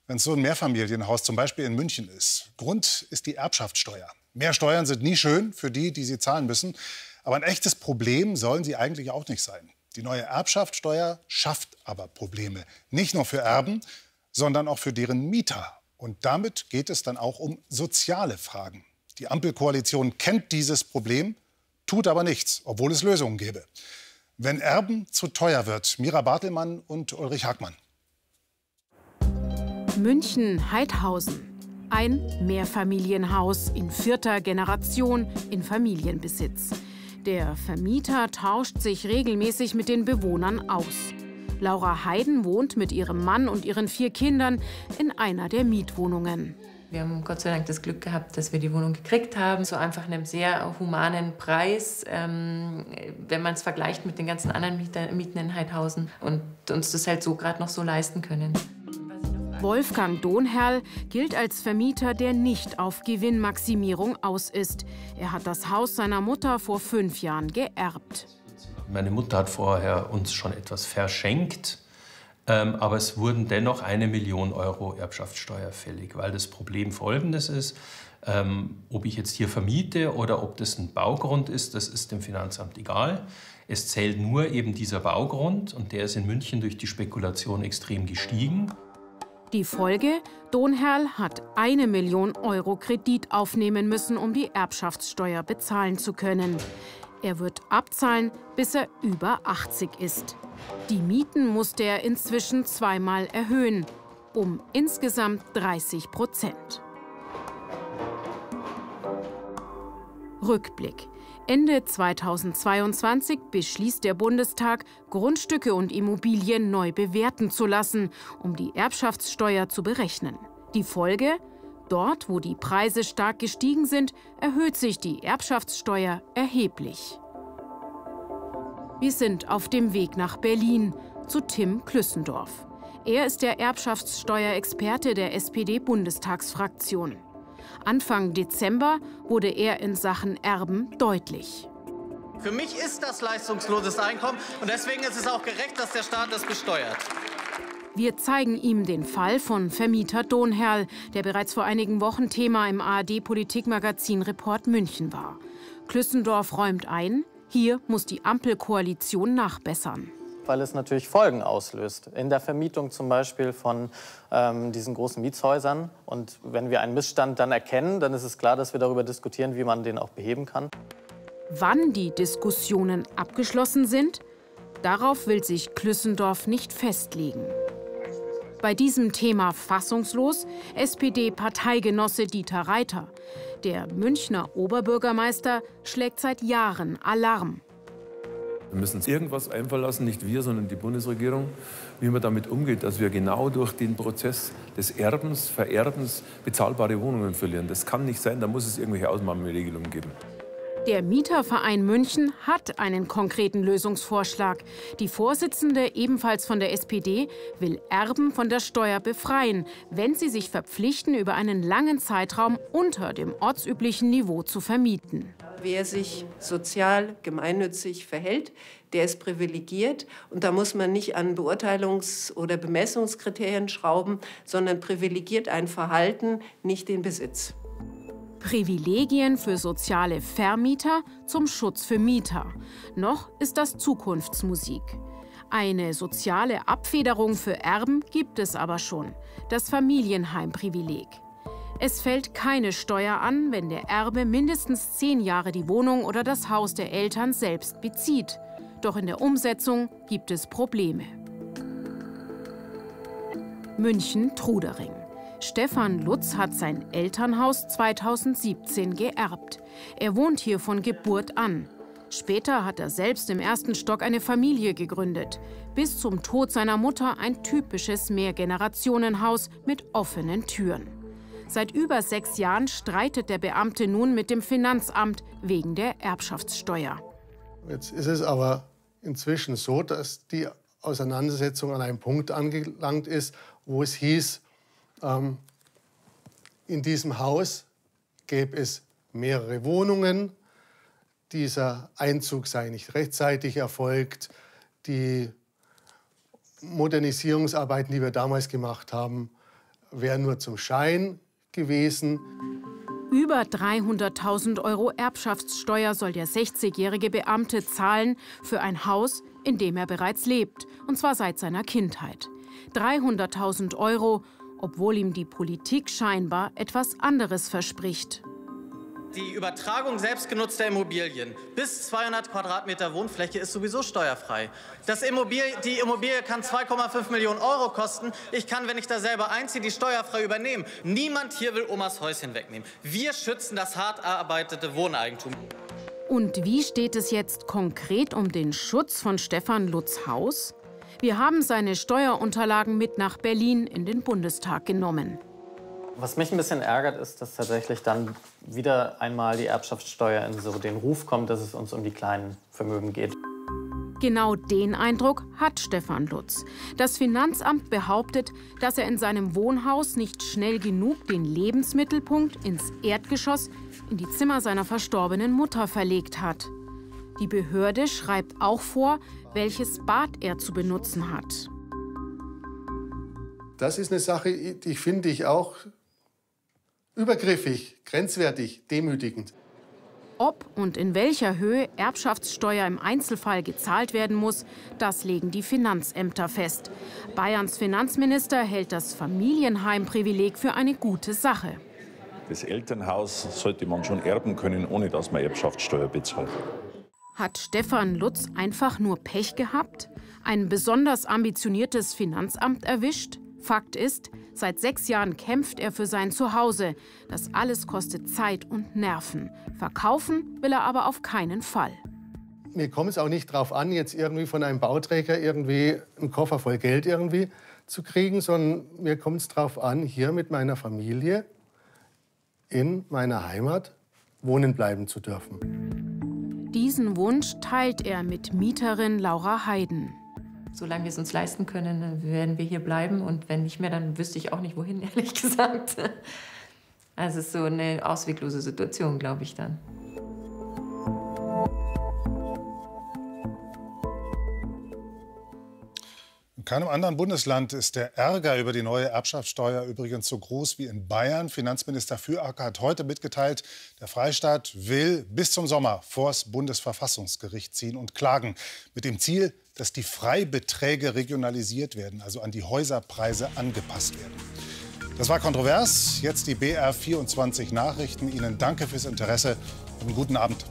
wenn 0.07 0.17
es 0.17 0.25
so 0.25 0.35
ein 0.35 0.43
Mehrfamilienhaus 0.43 1.23
zum 1.23 1.37
Beispiel 1.37 1.65
in 1.65 1.75
München 1.75 2.09
ist. 2.09 2.51
Grund 2.57 3.07
ist 3.11 3.27
die 3.27 3.37
Erbschaftssteuer. 3.37 4.11
Mehr 4.35 4.53
Steuern 4.53 4.87
sind 4.87 5.03
nie 5.03 5.17
schön 5.17 5.53
für 5.53 5.71
die, 5.71 5.93
die 5.93 6.05
sie 6.05 6.19
zahlen 6.19 6.47
müssen. 6.47 6.77
Aber 7.23 7.37
ein 7.37 7.43
echtes 7.43 7.75
Problem 7.75 8.37
sollen 8.37 8.65
sie 8.65 8.77
eigentlich 8.77 9.11
auch 9.11 9.27
nicht 9.29 9.43
sein. 9.43 9.71
Die 9.97 10.03
neue 10.03 10.23
Erbschaftssteuer 10.23 11.21
schafft 11.29 11.77
aber 11.85 12.09
Probleme. 12.09 12.65
Nicht 12.91 13.15
nur 13.15 13.25
für 13.25 13.39
Erben, 13.39 13.81
sondern 14.33 14.69
auch 14.69 14.79
für 14.79 14.93
deren 14.93 15.31
Mieter. 15.31 15.79
Und 15.97 16.25
damit 16.25 16.69
geht 16.69 16.91
es 16.91 17.03
dann 17.03 17.17
auch 17.17 17.39
um 17.39 17.63
soziale 17.69 18.37
Fragen. 18.37 18.85
Die 19.19 19.29
Ampelkoalition 19.29 20.19
kennt 20.19 20.51
dieses 20.53 20.83
Problem, 20.83 21.37
tut 21.87 22.09
aber 22.09 22.25
nichts, 22.25 22.63
obwohl 22.65 22.91
es 22.93 23.03
Lösungen 23.03 23.39
gäbe. 23.39 23.65
Wenn 24.37 24.61
Erben 24.61 25.07
zu 25.13 25.29
teuer 25.29 25.67
wird, 25.67 25.99
Mira 26.01 26.21
Bartelmann 26.21 26.81
und 26.81 27.13
Ulrich 27.13 27.45
Hagmann. 27.45 27.77
München-Heidhausen. 29.97 31.87
Ein 31.91 32.21
Mehrfamilienhaus 32.43 33.71
in 33.71 33.91
vierter 33.91 34.41
Generation 34.41 35.27
in 35.51 35.63
Familienbesitz. 35.63 36.71
Der 37.25 37.55
Vermieter 37.57 38.31
tauscht 38.31 38.81
sich 38.81 39.07
regelmäßig 39.07 39.75
mit 39.75 39.89
den 39.89 40.05
Bewohnern 40.05 40.69
aus. 40.69 41.15
Laura 41.61 42.05
Heiden 42.05 42.45
wohnt 42.45 42.77
mit 42.77 42.91
ihrem 42.93 43.25
Mann 43.25 43.49
und 43.49 43.65
ihren 43.65 43.87
vier 43.87 44.11
Kindern 44.11 44.61
in 44.99 45.17
einer 45.17 45.49
der 45.49 45.65
Mietwohnungen. 45.65 46.55
Wir 46.91 47.01
haben 47.01 47.25
Gott 47.25 47.41
sei 47.41 47.51
Dank 47.51 47.67
das 47.67 47.83
Glück 47.83 48.01
gehabt, 48.01 48.37
dass 48.37 48.53
wir 48.53 48.61
die 48.61 48.73
Wohnung 48.73 48.93
gekriegt 48.93 49.37
haben, 49.37 49.65
zu 49.65 49.79
einfach 49.79 50.07
einem 50.07 50.25
sehr 50.25 50.79
humanen 50.79 51.33
Preis, 51.39 52.05
ähm, 52.09 52.85
wenn 53.27 53.43
man 53.43 53.55
es 53.55 53.63
vergleicht 53.63 54.07
mit 54.07 54.19
den 54.19 54.27
ganzen 54.27 54.51
anderen 54.51 54.77
Mieten 54.77 55.39
in 55.39 55.55
Heidhausen 55.55 56.09
und 56.21 56.43
uns 56.71 56.93
das 56.93 57.07
halt 57.07 57.23
so 57.23 57.35
gerade 57.37 57.61
noch 57.61 57.69
so 57.69 57.83
leisten 57.83 58.23
können. 58.23 58.53
Wolfgang 59.65 60.21
Dohnherl 60.21 60.83
gilt 61.09 61.35
als 61.35 61.63
Vermieter, 61.63 62.13
der 62.13 62.35
nicht 62.35 62.79
auf 62.79 63.01
Gewinnmaximierung 63.03 64.19
aus 64.23 64.51
ist. 64.51 64.85
Er 65.17 65.33
hat 65.33 65.47
das 65.47 65.71
Haus 65.71 65.97
seiner 65.97 66.21
Mutter 66.21 66.59
vor 66.59 66.79
fünf 66.79 67.23
Jahren 67.23 67.49
geerbt. 67.49 68.27
Meine 68.93 69.11
Mutter 69.11 69.39
hat 69.39 69.49
vorher 69.49 70.13
uns 70.13 70.35
schon 70.35 70.53
etwas 70.53 70.85
verschenkt, 70.85 71.79
ähm, 72.47 72.75
aber 72.75 72.97
es 72.97 73.17
wurden 73.17 73.49
dennoch 73.49 73.81
eine 73.81 74.07
Million 74.07 74.53
Euro 74.53 74.97
Erbschaftssteuer 74.97 75.73
fällig, 75.73 76.15
weil 76.15 76.31
das 76.31 76.47
Problem 76.47 76.93
folgendes 76.93 77.49
ist. 77.49 77.75
Ähm, 78.27 78.83
ob 78.91 79.07
ich 79.07 79.17
jetzt 79.17 79.31
hier 79.31 79.49
vermiete 79.49 80.15
oder 80.15 80.43
ob 80.43 80.59
das 80.59 80.79
ein 80.79 80.93
Baugrund 80.93 81.49
ist, 81.49 81.75
das 81.75 81.89
ist 81.89 82.13
dem 82.13 82.21
Finanzamt 82.21 82.77
egal. 82.77 83.27
Es 83.67 83.89
zählt 83.89 84.21
nur 84.21 84.51
eben 84.51 84.75
dieser 84.75 85.01
Baugrund 85.01 85.73
und 85.73 85.93
der 85.93 86.05
ist 86.05 86.17
in 86.17 86.27
München 86.27 86.61
durch 86.61 86.77
die 86.77 86.87
Spekulation 86.87 87.65
extrem 87.65 88.05
gestiegen. 88.05 88.71
Die 89.55 89.63
Folge? 89.63 90.21
Donherl 90.51 91.11
hat 91.11 91.45
eine 91.55 91.87
Million 91.87 92.37
Euro 92.37 92.75
Kredit 92.75 93.31
aufnehmen 93.31 93.89
müssen, 93.89 94.17
um 94.17 94.33
die 94.33 94.51
Erbschaftssteuer 94.53 95.45
bezahlen 95.45 95.97
zu 95.97 96.13
können. 96.13 96.57
Er 97.23 97.39
wird 97.39 97.61
abzahlen, 97.69 98.33
bis 98.57 98.75
er 98.75 98.89
über 99.01 99.39
80 99.45 100.01
ist. 100.01 100.37
Die 100.91 100.99
Mieten 100.99 101.47
musste 101.47 101.85
er 101.85 102.03
inzwischen 102.03 102.65
zweimal 102.65 103.27
erhöhen, 103.27 103.87
um 104.35 104.61
insgesamt 104.73 105.41
30 105.53 106.11
Prozent. 106.11 106.83
Rückblick. 110.43 111.07
Ende 111.47 111.85
2022 111.85 113.39
beschließt 113.51 114.03
der 114.03 114.15
Bundestag, 114.15 114.87
Grundstücke 115.11 115.75
und 115.75 115.93
Immobilien 115.93 116.71
neu 116.71 116.91
bewerten 116.91 117.51
zu 117.51 117.67
lassen, 117.67 118.09
um 118.43 118.57
die 118.57 118.75
Erbschaftssteuer 118.75 119.69
zu 119.69 119.83
berechnen. 119.83 120.39
Die 120.75 120.83
Folge? 120.83 121.37
Dort, 121.91 122.31
wo 122.31 122.41
die 122.41 122.55
Preise 122.55 123.05
stark 123.05 123.41
gestiegen 123.41 123.85
sind, 123.85 124.15
erhöht 124.41 124.75
sich 124.75 124.99
die 124.99 125.23
Erbschaftssteuer 125.23 126.23
erheblich. 126.35 127.21
Wir 129.01 129.13
sind 129.13 129.51
auf 129.51 129.69
dem 129.69 129.93
Weg 129.93 130.17
nach 130.17 130.39
Berlin 130.39 130.95
zu 131.27 131.43
Tim 131.43 131.85
Klüssendorf. 131.85 132.67
Er 133.05 133.27
ist 133.27 133.43
der 133.43 133.61
Erbschaftssteuerexperte 133.61 135.13
der 135.13 135.35
SPD-Bundestagsfraktion. 135.35 137.17
Anfang 137.85 138.33
Dezember 138.33 138.99
wurde 139.29 139.49
er 139.49 139.81
in 139.81 139.95
Sachen 139.95 140.43
Erben 140.43 140.91
deutlich. 140.99 141.69
Für 142.41 142.51
mich 142.51 142.77
ist 142.77 143.03
das 143.03 143.21
leistungsloses 143.21 143.99
Einkommen 143.99 144.39
und 144.61 144.71
deswegen 144.71 145.03
ist 145.03 145.19
es 145.19 145.27
auch 145.27 145.43
gerecht, 145.43 145.79
dass 145.79 145.93
der 145.93 146.03
Staat 146.03 146.33
es 146.35 146.45
besteuert. 146.45 146.97
Wir 147.95 148.17
zeigen 148.17 148.57
ihm 148.61 148.85
den 148.85 149.05
Fall 149.05 149.39
von 149.39 149.71
Vermieter 149.71 150.25
Donherl, 150.25 150.87
der 151.15 151.23
bereits 151.23 151.55
vor 151.55 151.65
einigen 151.65 152.01
Wochen 152.01 152.29
Thema 152.29 152.69
im 152.69 152.81
ARD-Politikmagazin 152.81 154.23
Report 154.23 154.67
München 154.67 155.13
war. 155.13 155.39
Klüssendorf 155.87 156.59
räumt 156.59 156.89
ein, 156.89 157.25
hier 157.49 157.81
muss 157.87 158.05
die 158.05 158.25
Ampelkoalition 158.25 159.35
nachbessern 159.35 160.11
weil 160.47 160.61
es 160.61 160.75
natürlich 160.75 161.09
Folgen 161.09 161.43
auslöst. 161.43 162.09
In 162.15 162.31
der 162.31 162.41
Vermietung 162.41 162.91
zum 162.91 163.09
Beispiel 163.09 163.53
von 163.53 163.91
ähm, 164.31 164.73
diesen 164.73 164.95
großen 164.95 165.23
Mietshäusern. 165.23 165.91
Und 166.07 166.39
wenn 166.43 166.71
wir 166.71 166.81
einen 166.81 166.95
Missstand 166.95 167.39
dann 167.39 167.53
erkennen, 167.53 168.01
dann 168.01 168.13
ist 168.15 168.25
es 168.25 168.39
klar, 168.39 168.57
dass 168.57 168.73
wir 168.73 168.81
darüber 168.81 169.05
diskutieren, 169.05 169.57
wie 169.57 169.65
man 169.65 169.83
den 169.83 169.99
auch 169.99 170.11
beheben 170.11 170.47
kann. 170.47 170.69
Wann 171.51 171.93
die 171.93 172.11
Diskussionen 172.11 173.05
abgeschlossen 173.17 173.87
sind, 173.87 174.21
darauf 174.83 175.27
will 175.27 175.45
sich 175.45 175.75
Klüssendorf 175.75 176.47
nicht 176.47 176.73
festlegen. 176.73 177.45
Bei 178.63 178.73
diesem 178.73 179.13
Thema 179.13 179.53
fassungslos 179.53 180.47
SPD-Parteigenosse 180.75 182.27
Dieter 182.27 182.63
Reiter. 182.63 183.09
Der 183.63 183.87
Münchner 183.93 184.57
Oberbürgermeister 184.57 185.63
schlägt 185.83 186.19
seit 186.19 186.43
Jahren 186.43 186.99
Alarm. 187.03 187.61
Wir 188.75 188.81
müssen 188.81 188.97
uns 188.97 189.07
irgendwas 189.07 189.49
einfallen 189.53 189.83
lassen, 189.83 190.05
nicht 190.05 190.27
wir, 190.27 190.43
sondern 190.43 190.67
die 190.67 190.75
Bundesregierung, 190.75 191.49
wie 192.01 192.09
man 192.09 192.21
damit 192.21 192.49
umgeht, 192.49 192.83
dass 192.83 192.99
wir 192.99 193.09
genau 193.09 193.49
durch 193.49 193.71
den 193.71 193.95
Prozess 193.95 194.51
des 194.77 194.91
Erbens, 194.91 195.49
Vererbens 195.49 196.25
bezahlbare 196.45 197.01
Wohnungen 197.01 197.35
verlieren. 197.35 197.69
Das 197.69 197.87
kann 197.87 198.05
nicht 198.05 198.21
sein, 198.21 198.41
da 198.41 198.49
muss 198.49 198.67
es 198.67 198.79
irgendwelche 198.79 199.09
Ausnahmeregelungen 199.09 199.89
geben. 199.91 200.11
Der 200.89 201.03
Mieterverein 201.03 201.87
München 201.87 202.33
hat 202.43 202.81
einen 202.81 203.07
konkreten 203.07 203.63
Lösungsvorschlag. 203.63 204.65
Die 204.99 205.09
Vorsitzende, 205.09 205.95
ebenfalls 205.95 206.45
von 206.45 206.59
der 206.59 206.73
SPD, 206.73 207.29
will 207.61 207.81
Erben 207.91 208.33
von 208.33 208.49
der 208.49 208.59
Steuer 208.59 208.99
befreien, 208.99 209.67
wenn 209.91 210.17
sie 210.17 210.29
sich 210.29 210.51
verpflichten, 210.51 211.15
über 211.15 211.35
einen 211.35 211.63
langen 211.63 212.01
Zeitraum 212.01 212.59
unter 212.73 213.13
dem 213.13 213.35
ortsüblichen 213.39 214.11
Niveau 214.11 214.43
zu 214.43 214.61
vermieten. 214.61 215.33
Wer 215.65 215.87
sich 215.87 216.27
sozial 216.41 217.17
gemeinnützig 217.23 218.07
verhält, 218.07 218.53
der 218.93 219.03
ist 219.05 219.19
privilegiert. 219.19 220.07
Und 220.29 220.45
da 220.45 220.53
muss 220.53 220.75
man 220.75 220.93
nicht 220.93 221.17
an 221.17 221.35
Beurteilungs- 221.35 222.35
oder 222.35 222.59
Bemessungskriterien 222.59 223.71
schrauben, 223.71 224.21
sondern 224.45 224.81
privilegiert 224.81 225.49
ein 225.49 225.67
Verhalten, 225.67 226.41
nicht 226.63 226.91
den 226.91 227.01
Besitz. 227.01 227.55
Privilegien 228.41 229.39
für 229.39 229.57
soziale 229.57 230.21
Vermieter 230.21 231.03
zum 231.27 231.47
Schutz 231.47 231.87
für 231.87 231.99
Mieter. 231.99 232.53
Noch 232.95 233.31
ist 233.41 233.57
das 233.57 233.79
Zukunftsmusik. 233.79 234.83
Eine 235.49 235.95
soziale 235.95 236.69
Abfederung 236.69 237.37
für 237.37 237.59
Erben 237.65 238.05
gibt 238.11 238.39
es 238.39 238.55
aber 238.55 238.79
schon, 238.79 239.15
das 239.49 239.71
Familienheimprivileg. 239.71 241.09
Es 241.81 242.01
fällt 242.01 242.35
keine 242.35 242.73
Steuer 242.73 243.21
an, 243.21 243.51
wenn 243.51 243.69
der 243.69 243.89
Erbe 243.89 244.25
mindestens 244.25 244.97
zehn 244.97 245.21
Jahre 245.21 245.53
die 245.53 245.69
Wohnung 245.69 246.05
oder 246.05 246.23
das 246.23 246.49
Haus 246.49 246.75
der 246.75 246.93
Eltern 246.93 247.33
selbst 247.33 247.81
bezieht. 247.81 248.39
Doch 248.81 248.97
in 248.97 249.07
der 249.07 249.21
Umsetzung 249.21 249.89
gibt 250.09 250.31
es 250.31 250.47
Probleme. 250.47 251.05
München-Trudering. 253.77 254.93
Stefan 255.41 255.99
Lutz 255.99 256.37
hat 256.37 256.55
sein 256.55 256.91
Elternhaus 256.93 257.67
2017 257.69 258.95
geerbt. 258.95 259.59
Er 259.99 260.15
wohnt 260.15 260.41
hier 260.41 260.59
von 260.59 260.81
Geburt 260.81 261.37
an. 261.37 261.69
Später 262.09 262.65
hat 262.65 262.79
er 262.79 262.89
selbst 262.89 263.29
im 263.31 263.41
ersten 263.41 263.75
Stock 263.75 264.03
eine 264.03 264.21
Familie 264.21 264.75
gegründet. 264.75 265.41
Bis 265.75 265.99
zum 265.99 266.23
Tod 266.23 266.53
seiner 266.53 266.77
Mutter 266.77 267.19
ein 267.19 267.43
typisches 267.43 268.11
Mehrgenerationenhaus 268.11 269.51
mit 269.67 269.85
offenen 269.93 270.47
Türen. 270.47 270.94
Seit 271.55 271.71
über 271.71 272.03
sechs 272.03 272.37
Jahren 272.37 272.67
streitet 272.67 273.31
der 273.31 273.39
Beamte 273.39 273.87
nun 273.87 274.13
mit 274.13 274.29
dem 274.29 274.43
Finanzamt 274.43 275.23
wegen 275.41 275.77
der 275.77 276.01
Erbschaftssteuer. 276.01 277.01
Jetzt 277.69 277.93
ist 277.93 278.07
es 278.07 278.23
aber 278.23 278.69
inzwischen 279.03 279.55
so, 279.55 279.85
dass 279.85 280.27
die 280.27 280.49
Auseinandersetzung 280.81 281.73
an 281.73 281.81
einem 281.81 282.01
Punkt 282.01 282.33
angelangt 282.33 283.07
ist, 283.07 283.37
wo 283.67 283.85
es 283.85 283.95
hieß, 283.95 284.41
ähm, 285.03 285.39
in 286.67 286.83
diesem 286.83 287.21
Haus 287.21 287.67
gäbe 288.27 288.57
es 288.57 288.83
mehrere 289.13 289.63
Wohnungen. 289.63 290.33
Dieser 291.31 291.89
Einzug 291.95 292.49
sei 292.49 292.71
nicht 292.71 292.97
rechtzeitig 292.97 293.59
erfolgt. 293.59 294.29
Die 294.87 295.31
Modernisierungsarbeiten, 296.63 297.95
die 297.95 298.03
wir 298.03 298.11
damals 298.11 298.49
gemacht 298.49 298.93
haben, 298.93 299.31
wären 299.93 300.23
nur 300.23 300.41
zum 300.41 300.57
Schein 300.57 301.21
gewesen. 301.55 302.21
Über 303.11 303.43
300.000 303.43 304.61
Euro 304.61 304.91
Erbschaftssteuer 304.91 305.95
soll 305.95 306.13
der 306.13 306.27
60-jährige 306.27 307.11
Beamte 307.11 307.65
zahlen 307.65 308.17
für 308.43 308.61
ein 308.61 308.87
Haus, 308.87 309.23
in 309.45 309.57
dem 309.57 309.77
er 309.77 309.87
bereits 309.87 310.27
lebt, 310.27 310.67
und 310.89 310.99
zwar 310.99 311.15
seit 311.15 311.39
seiner 311.39 311.63
Kindheit. 311.63 312.29
300.000 312.75 313.77
Euro, 313.77 314.25
obwohl 314.59 314.97
ihm 314.97 315.13
die 315.13 315.25
Politik 315.25 315.91
scheinbar 315.91 316.51
etwas 316.57 316.99
anderes 316.99 317.49
verspricht. 317.49 318.23
Die 319.17 319.33
Übertragung 319.33 320.01
selbstgenutzter 320.01 320.67
Immobilien 320.67 321.37
bis 321.55 321.87
200 321.89 322.33
Quadratmeter 322.33 322.95
Wohnfläche 322.95 323.39
ist 323.39 323.53
sowieso 323.53 323.83
steuerfrei. 323.83 324.51
Das 324.87 325.03
Immobilie, 325.03 325.45
die 325.63 325.79
Immobilie 325.79 326.23
kann 326.23 326.43
2,5 326.43 327.13
Millionen 327.13 327.41
Euro 327.41 327.71
kosten. 327.71 328.11
Ich 328.33 328.49
kann, 328.49 328.67
wenn 328.67 328.77
ich 328.77 328.89
da 328.89 328.99
selber 328.99 329.31
einziehe, 329.31 329.61
die 329.61 329.71
steuerfrei 329.71 330.25
übernehmen. 330.25 330.65
Niemand 330.83 331.33
hier 331.33 331.55
will 331.55 331.67
Omas 331.69 332.01
Häuschen 332.01 332.35
wegnehmen. 332.35 332.67
Wir 332.83 333.13
schützen 333.13 333.55
das 333.55 333.77
hart 333.77 334.01
erarbeitete 334.01 334.75
Wohneigentum. 334.75 335.33
Und 336.09 336.45
wie 336.45 336.65
steht 336.65 336.97
es 336.97 337.13
jetzt 337.13 337.47
konkret 337.47 338.15
um 338.15 338.33
den 338.33 338.53
Schutz 338.53 339.01
von 339.01 339.19
Stefan 339.19 339.69
Lutz 339.69 340.07
Haus? 340.09 340.55
Wir 341.01 341.19
haben 341.19 341.43
seine 341.43 341.77
Steuerunterlagen 341.77 342.77
mit 342.77 342.99
nach 342.99 343.17
Berlin 343.19 343.67
in 343.67 343.85
den 343.87 344.03
Bundestag 344.03 344.67
genommen. 344.67 345.19
Was 345.97 346.17
mich 346.17 346.33
ein 346.33 346.37
bisschen 346.37 346.61
ärgert, 346.61 347.01
ist, 347.01 347.23
dass 347.23 347.37
tatsächlich 347.37 347.83
dann 347.83 348.17
wieder 348.41 349.01
einmal 349.01 349.37
die 349.37 349.47
Erbschaftssteuer 349.47 350.27
in 350.27 350.39
so 350.41 350.53
den 350.59 350.77
Ruf 350.77 351.07
kommt, 351.07 351.31
dass 351.31 351.41
es 351.41 351.55
uns 351.55 351.73
um 351.73 351.85
die 351.85 351.93
kleinen 351.93 352.37
Vermögen 352.51 352.93
geht. 352.93 353.15
Genau 354.01 354.35
den 354.35 354.75
Eindruck 354.75 355.25
hat 355.37 355.61
Stefan 355.61 356.07
Lutz. 356.07 356.45
Das 356.77 356.99
Finanzamt 356.99 357.71
behauptet, 357.71 358.33
dass 358.61 358.77
er 358.77 358.87
in 358.87 358.99
seinem 358.99 359.35
Wohnhaus 359.35 359.97
nicht 359.97 360.23
schnell 360.23 360.59
genug 360.59 361.07
den 361.07 361.25
Lebensmittelpunkt 361.25 362.45
ins 362.45 362.73
Erdgeschoss 362.83 363.49
in 363.91 363.97
die 363.97 364.11
Zimmer 364.11 364.41
seiner 364.41 364.65
verstorbenen 364.65 365.33
Mutter 365.33 365.69
verlegt 365.69 366.21
hat. 366.21 366.49
Die 367.21 367.29
Behörde 367.29 367.87
schreibt 367.87 368.35
auch 368.41 368.61
vor, 368.61 368.99
welches 369.33 369.79
Bad 369.87 370.11
er 370.21 370.39
zu 370.39 370.53
benutzen 370.53 371.13
hat. 371.13 371.49
Das 373.57 373.79
ist 373.79 373.93
eine 373.93 374.01
Sache, 374.01 374.55
die 374.57 374.75
finde 374.75 375.09
ich 375.09 375.25
auch 375.25 375.55
übergriffig, 376.97 377.77
grenzwertig, 377.85 378.67
demütigend. 378.69 379.35
Ob 380.19 380.47
und 380.55 380.77
in 380.77 380.95
welcher 380.95 381.39
Höhe 381.39 381.69
Erbschaftssteuer 381.77 382.67
im 382.67 382.79
Einzelfall 382.79 383.43
gezahlt 383.43 383.93
werden 383.93 384.17
muss, 384.17 384.47
das 384.79 385.03
legen 385.03 385.33
die 385.33 385.43
Finanzämter 385.43 386.29
fest. 386.29 386.71
Bayerns 387.17 387.59
Finanzminister 387.59 388.43
hält 388.43 388.71
das 388.71 388.95
Familienheimprivileg 388.95 390.39
für 390.39 390.55
eine 390.55 390.75
gute 390.75 391.15
Sache. 391.15 391.57
Das 392.29 392.45
Elternhaus 392.45 393.43
sollte 393.43 393.67
man 393.67 393.85
schon 393.85 394.01
erben 394.03 394.37
können, 394.37 394.67
ohne 394.67 394.89
dass 394.89 395.11
man 395.11 395.23
Erbschaftssteuer 395.23 395.89
bezahlt. 395.89 396.31
Hat 397.17 397.37
Stefan 397.39 397.97
Lutz 397.97 398.27
einfach 398.35 398.79
nur 398.79 398.97
Pech 398.97 399.35
gehabt? 399.35 399.89
Ein 400.23 400.49
besonders 400.49 401.07
ambitioniertes 401.07 401.93
Finanzamt 401.93 402.65
erwischt? 402.65 403.19
Fakt 403.45 403.77
ist, 403.77 404.11
seit 404.33 404.59
sechs 404.59 404.89
Jahren 404.89 405.19
kämpft 405.19 405.61
er 405.61 405.71
für 405.71 405.87
sein 405.87 406.11
Zuhause. 406.11 406.75
Das 407.11 407.33
alles 407.35 407.67
kostet 407.67 408.09
Zeit 408.09 408.51
und 408.51 408.75
Nerven. 408.75 409.31
Verkaufen 409.59 410.39
will 410.41 410.53
er 410.53 410.63
aber 410.63 410.89
auf 410.89 411.03
keinen 411.03 411.43
Fall. 411.43 411.73
Mir 412.55 412.71
kommt 412.71 412.89
es 412.89 412.99
auch 412.99 413.09
nicht 413.09 413.33
darauf 413.33 413.53
an, 413.53 413.71
jetzt 413.71 413.95
irgendwie 413.95 414.27
von 414.27 414.43
einem 414.43 414.61
Bauträger 414.61 415.21
irgendwie 415.21 415.77
einen 416.01 416.11
Koffer 416.11 416.39
voll 416.39 416.57
Geld 416.57 416.87
irgendwie 416.87 417.29
zu 417.67 417.83
kriegen, 417.83 418.21
sondern 418.23 418.65
mir 418.81 418.97
kommt 418.97 419.19
es 419.19 419.29
darauf 419.29 419.63
an, 419.63 419.83
hier 419.83 420.13
mit 420.13 420.31
meiner 420.31 420.57
Familie 420.57 421.27
in 422.49 422.87
meiner 422.89 423.29
Heimat 423.29 423.75
wohnen 424.23 424.55
bleiben 424.55 424.87
zu 424.87 425.01
dürfen. 425.01 426.51
Diesen 426.55 426.97
Wunsch 426.97 427.35
teilt 427.41 427.87
er 427.87 428.05
mit 428.05 428.33
Mieterin 428.33 428.99
Laura 428.99 429.45
Heiden 429.45 429.93
solange 430.55 430.85
wir 430.85 430.89
es 430.89 430.99
uns 430.99 431.13
leisten 431.13 431.47
können, 431.47 432.03
werden 432.03 432.39
wir 432.39 432.45
hier 432.45 432.61
bleiben. 432.61 433.03
Und 433.03 433.29
wenn 433.29 433.43
nicht 433.43 433.61
mehr, 433.61 433.71
dann 433.71 433.99
wüsste 433.99 434.19
ich 434.19 434.33
auch 434.33 434.41
nicht, 434.41 434.57
wohin, 434.57 434.83
ehrlich 434.97 435.21
gesagt. 435.21 435.77
Also 436.97 437.19
es 437.19 437.27
ist 437.27 437.33
so 437.33 437.45
eine 437.45 437.81
ausweglose 437.85 438.41
Situation, 438.41 438.99
glaube 438.99 439.25
ich 439.25 439.35
dann. 439.35 439.59
In 446.37 446.45
keinem 446.45 446.69
anderen 446.69 446.99
Bundesland 446.99 447.55
ist 447.55 447.75
der 447.75 447.97
Ärger 447.97 448.39
über 448.39 448.53
die 448.53 448.63
neue 448.63 448.91
Erbschaftssteuer 448.91 449.65
übrigens 449.65 450.07
so 450.07 450.19
groß 450.19 450.59
wie 450.59 450.67
in 450.67 450.87
Bayern. 450.87 451.31
Finanzminister 451.31 451.97
Füracker 451.97 452.45
hat 452.45 452.61
heute 452.61 452.85
mitgeteilt, 452.85 453.43
der 453.81 453.89
Freistaat 453.89 454.53
will 454.55 455.07
bis 455.09 455.33
zum 455.33 455.47
Sommer 455.47 455.81
vors 455.83 456.31
Bundesverfassungsgericht 456.31 457.55
ziehen 457.55 457.79
und 457.79 457.95
klagen. 457.95 458.35
Mit 458.75 458.85
dem 458.85 458.99
Ziel, 458.99 459.33
dass 459.55 459.73
die 459.73 459.83
Freibeträge 459.83 460.95
regionalisiert 460.95 461.77
werden, 461.77 462.03
also 462.03 462.21
an 462.21 462.31
die 462.31 462.43
Häuserpreise 462.43 463.29
angepasst 463.37 463.99
werden. 463.99 464.15
Das 464.99 465.09
war 465.09 465.19
kontrovers. 465.19 466.01
Jetzt 466.03 466.29
die 466.29 466.37
BR24 466.37 467.53
Nachrichten. 467.53 468.13
Ihnen 468.13 468.39
danke 468.39 468.67
fürs 468.67 468.85
Interesse 468.85 469.37
und 469.81 469.87
einen 469.89 469.95
guten 469.97 470.17
Abend. 470.17 470.45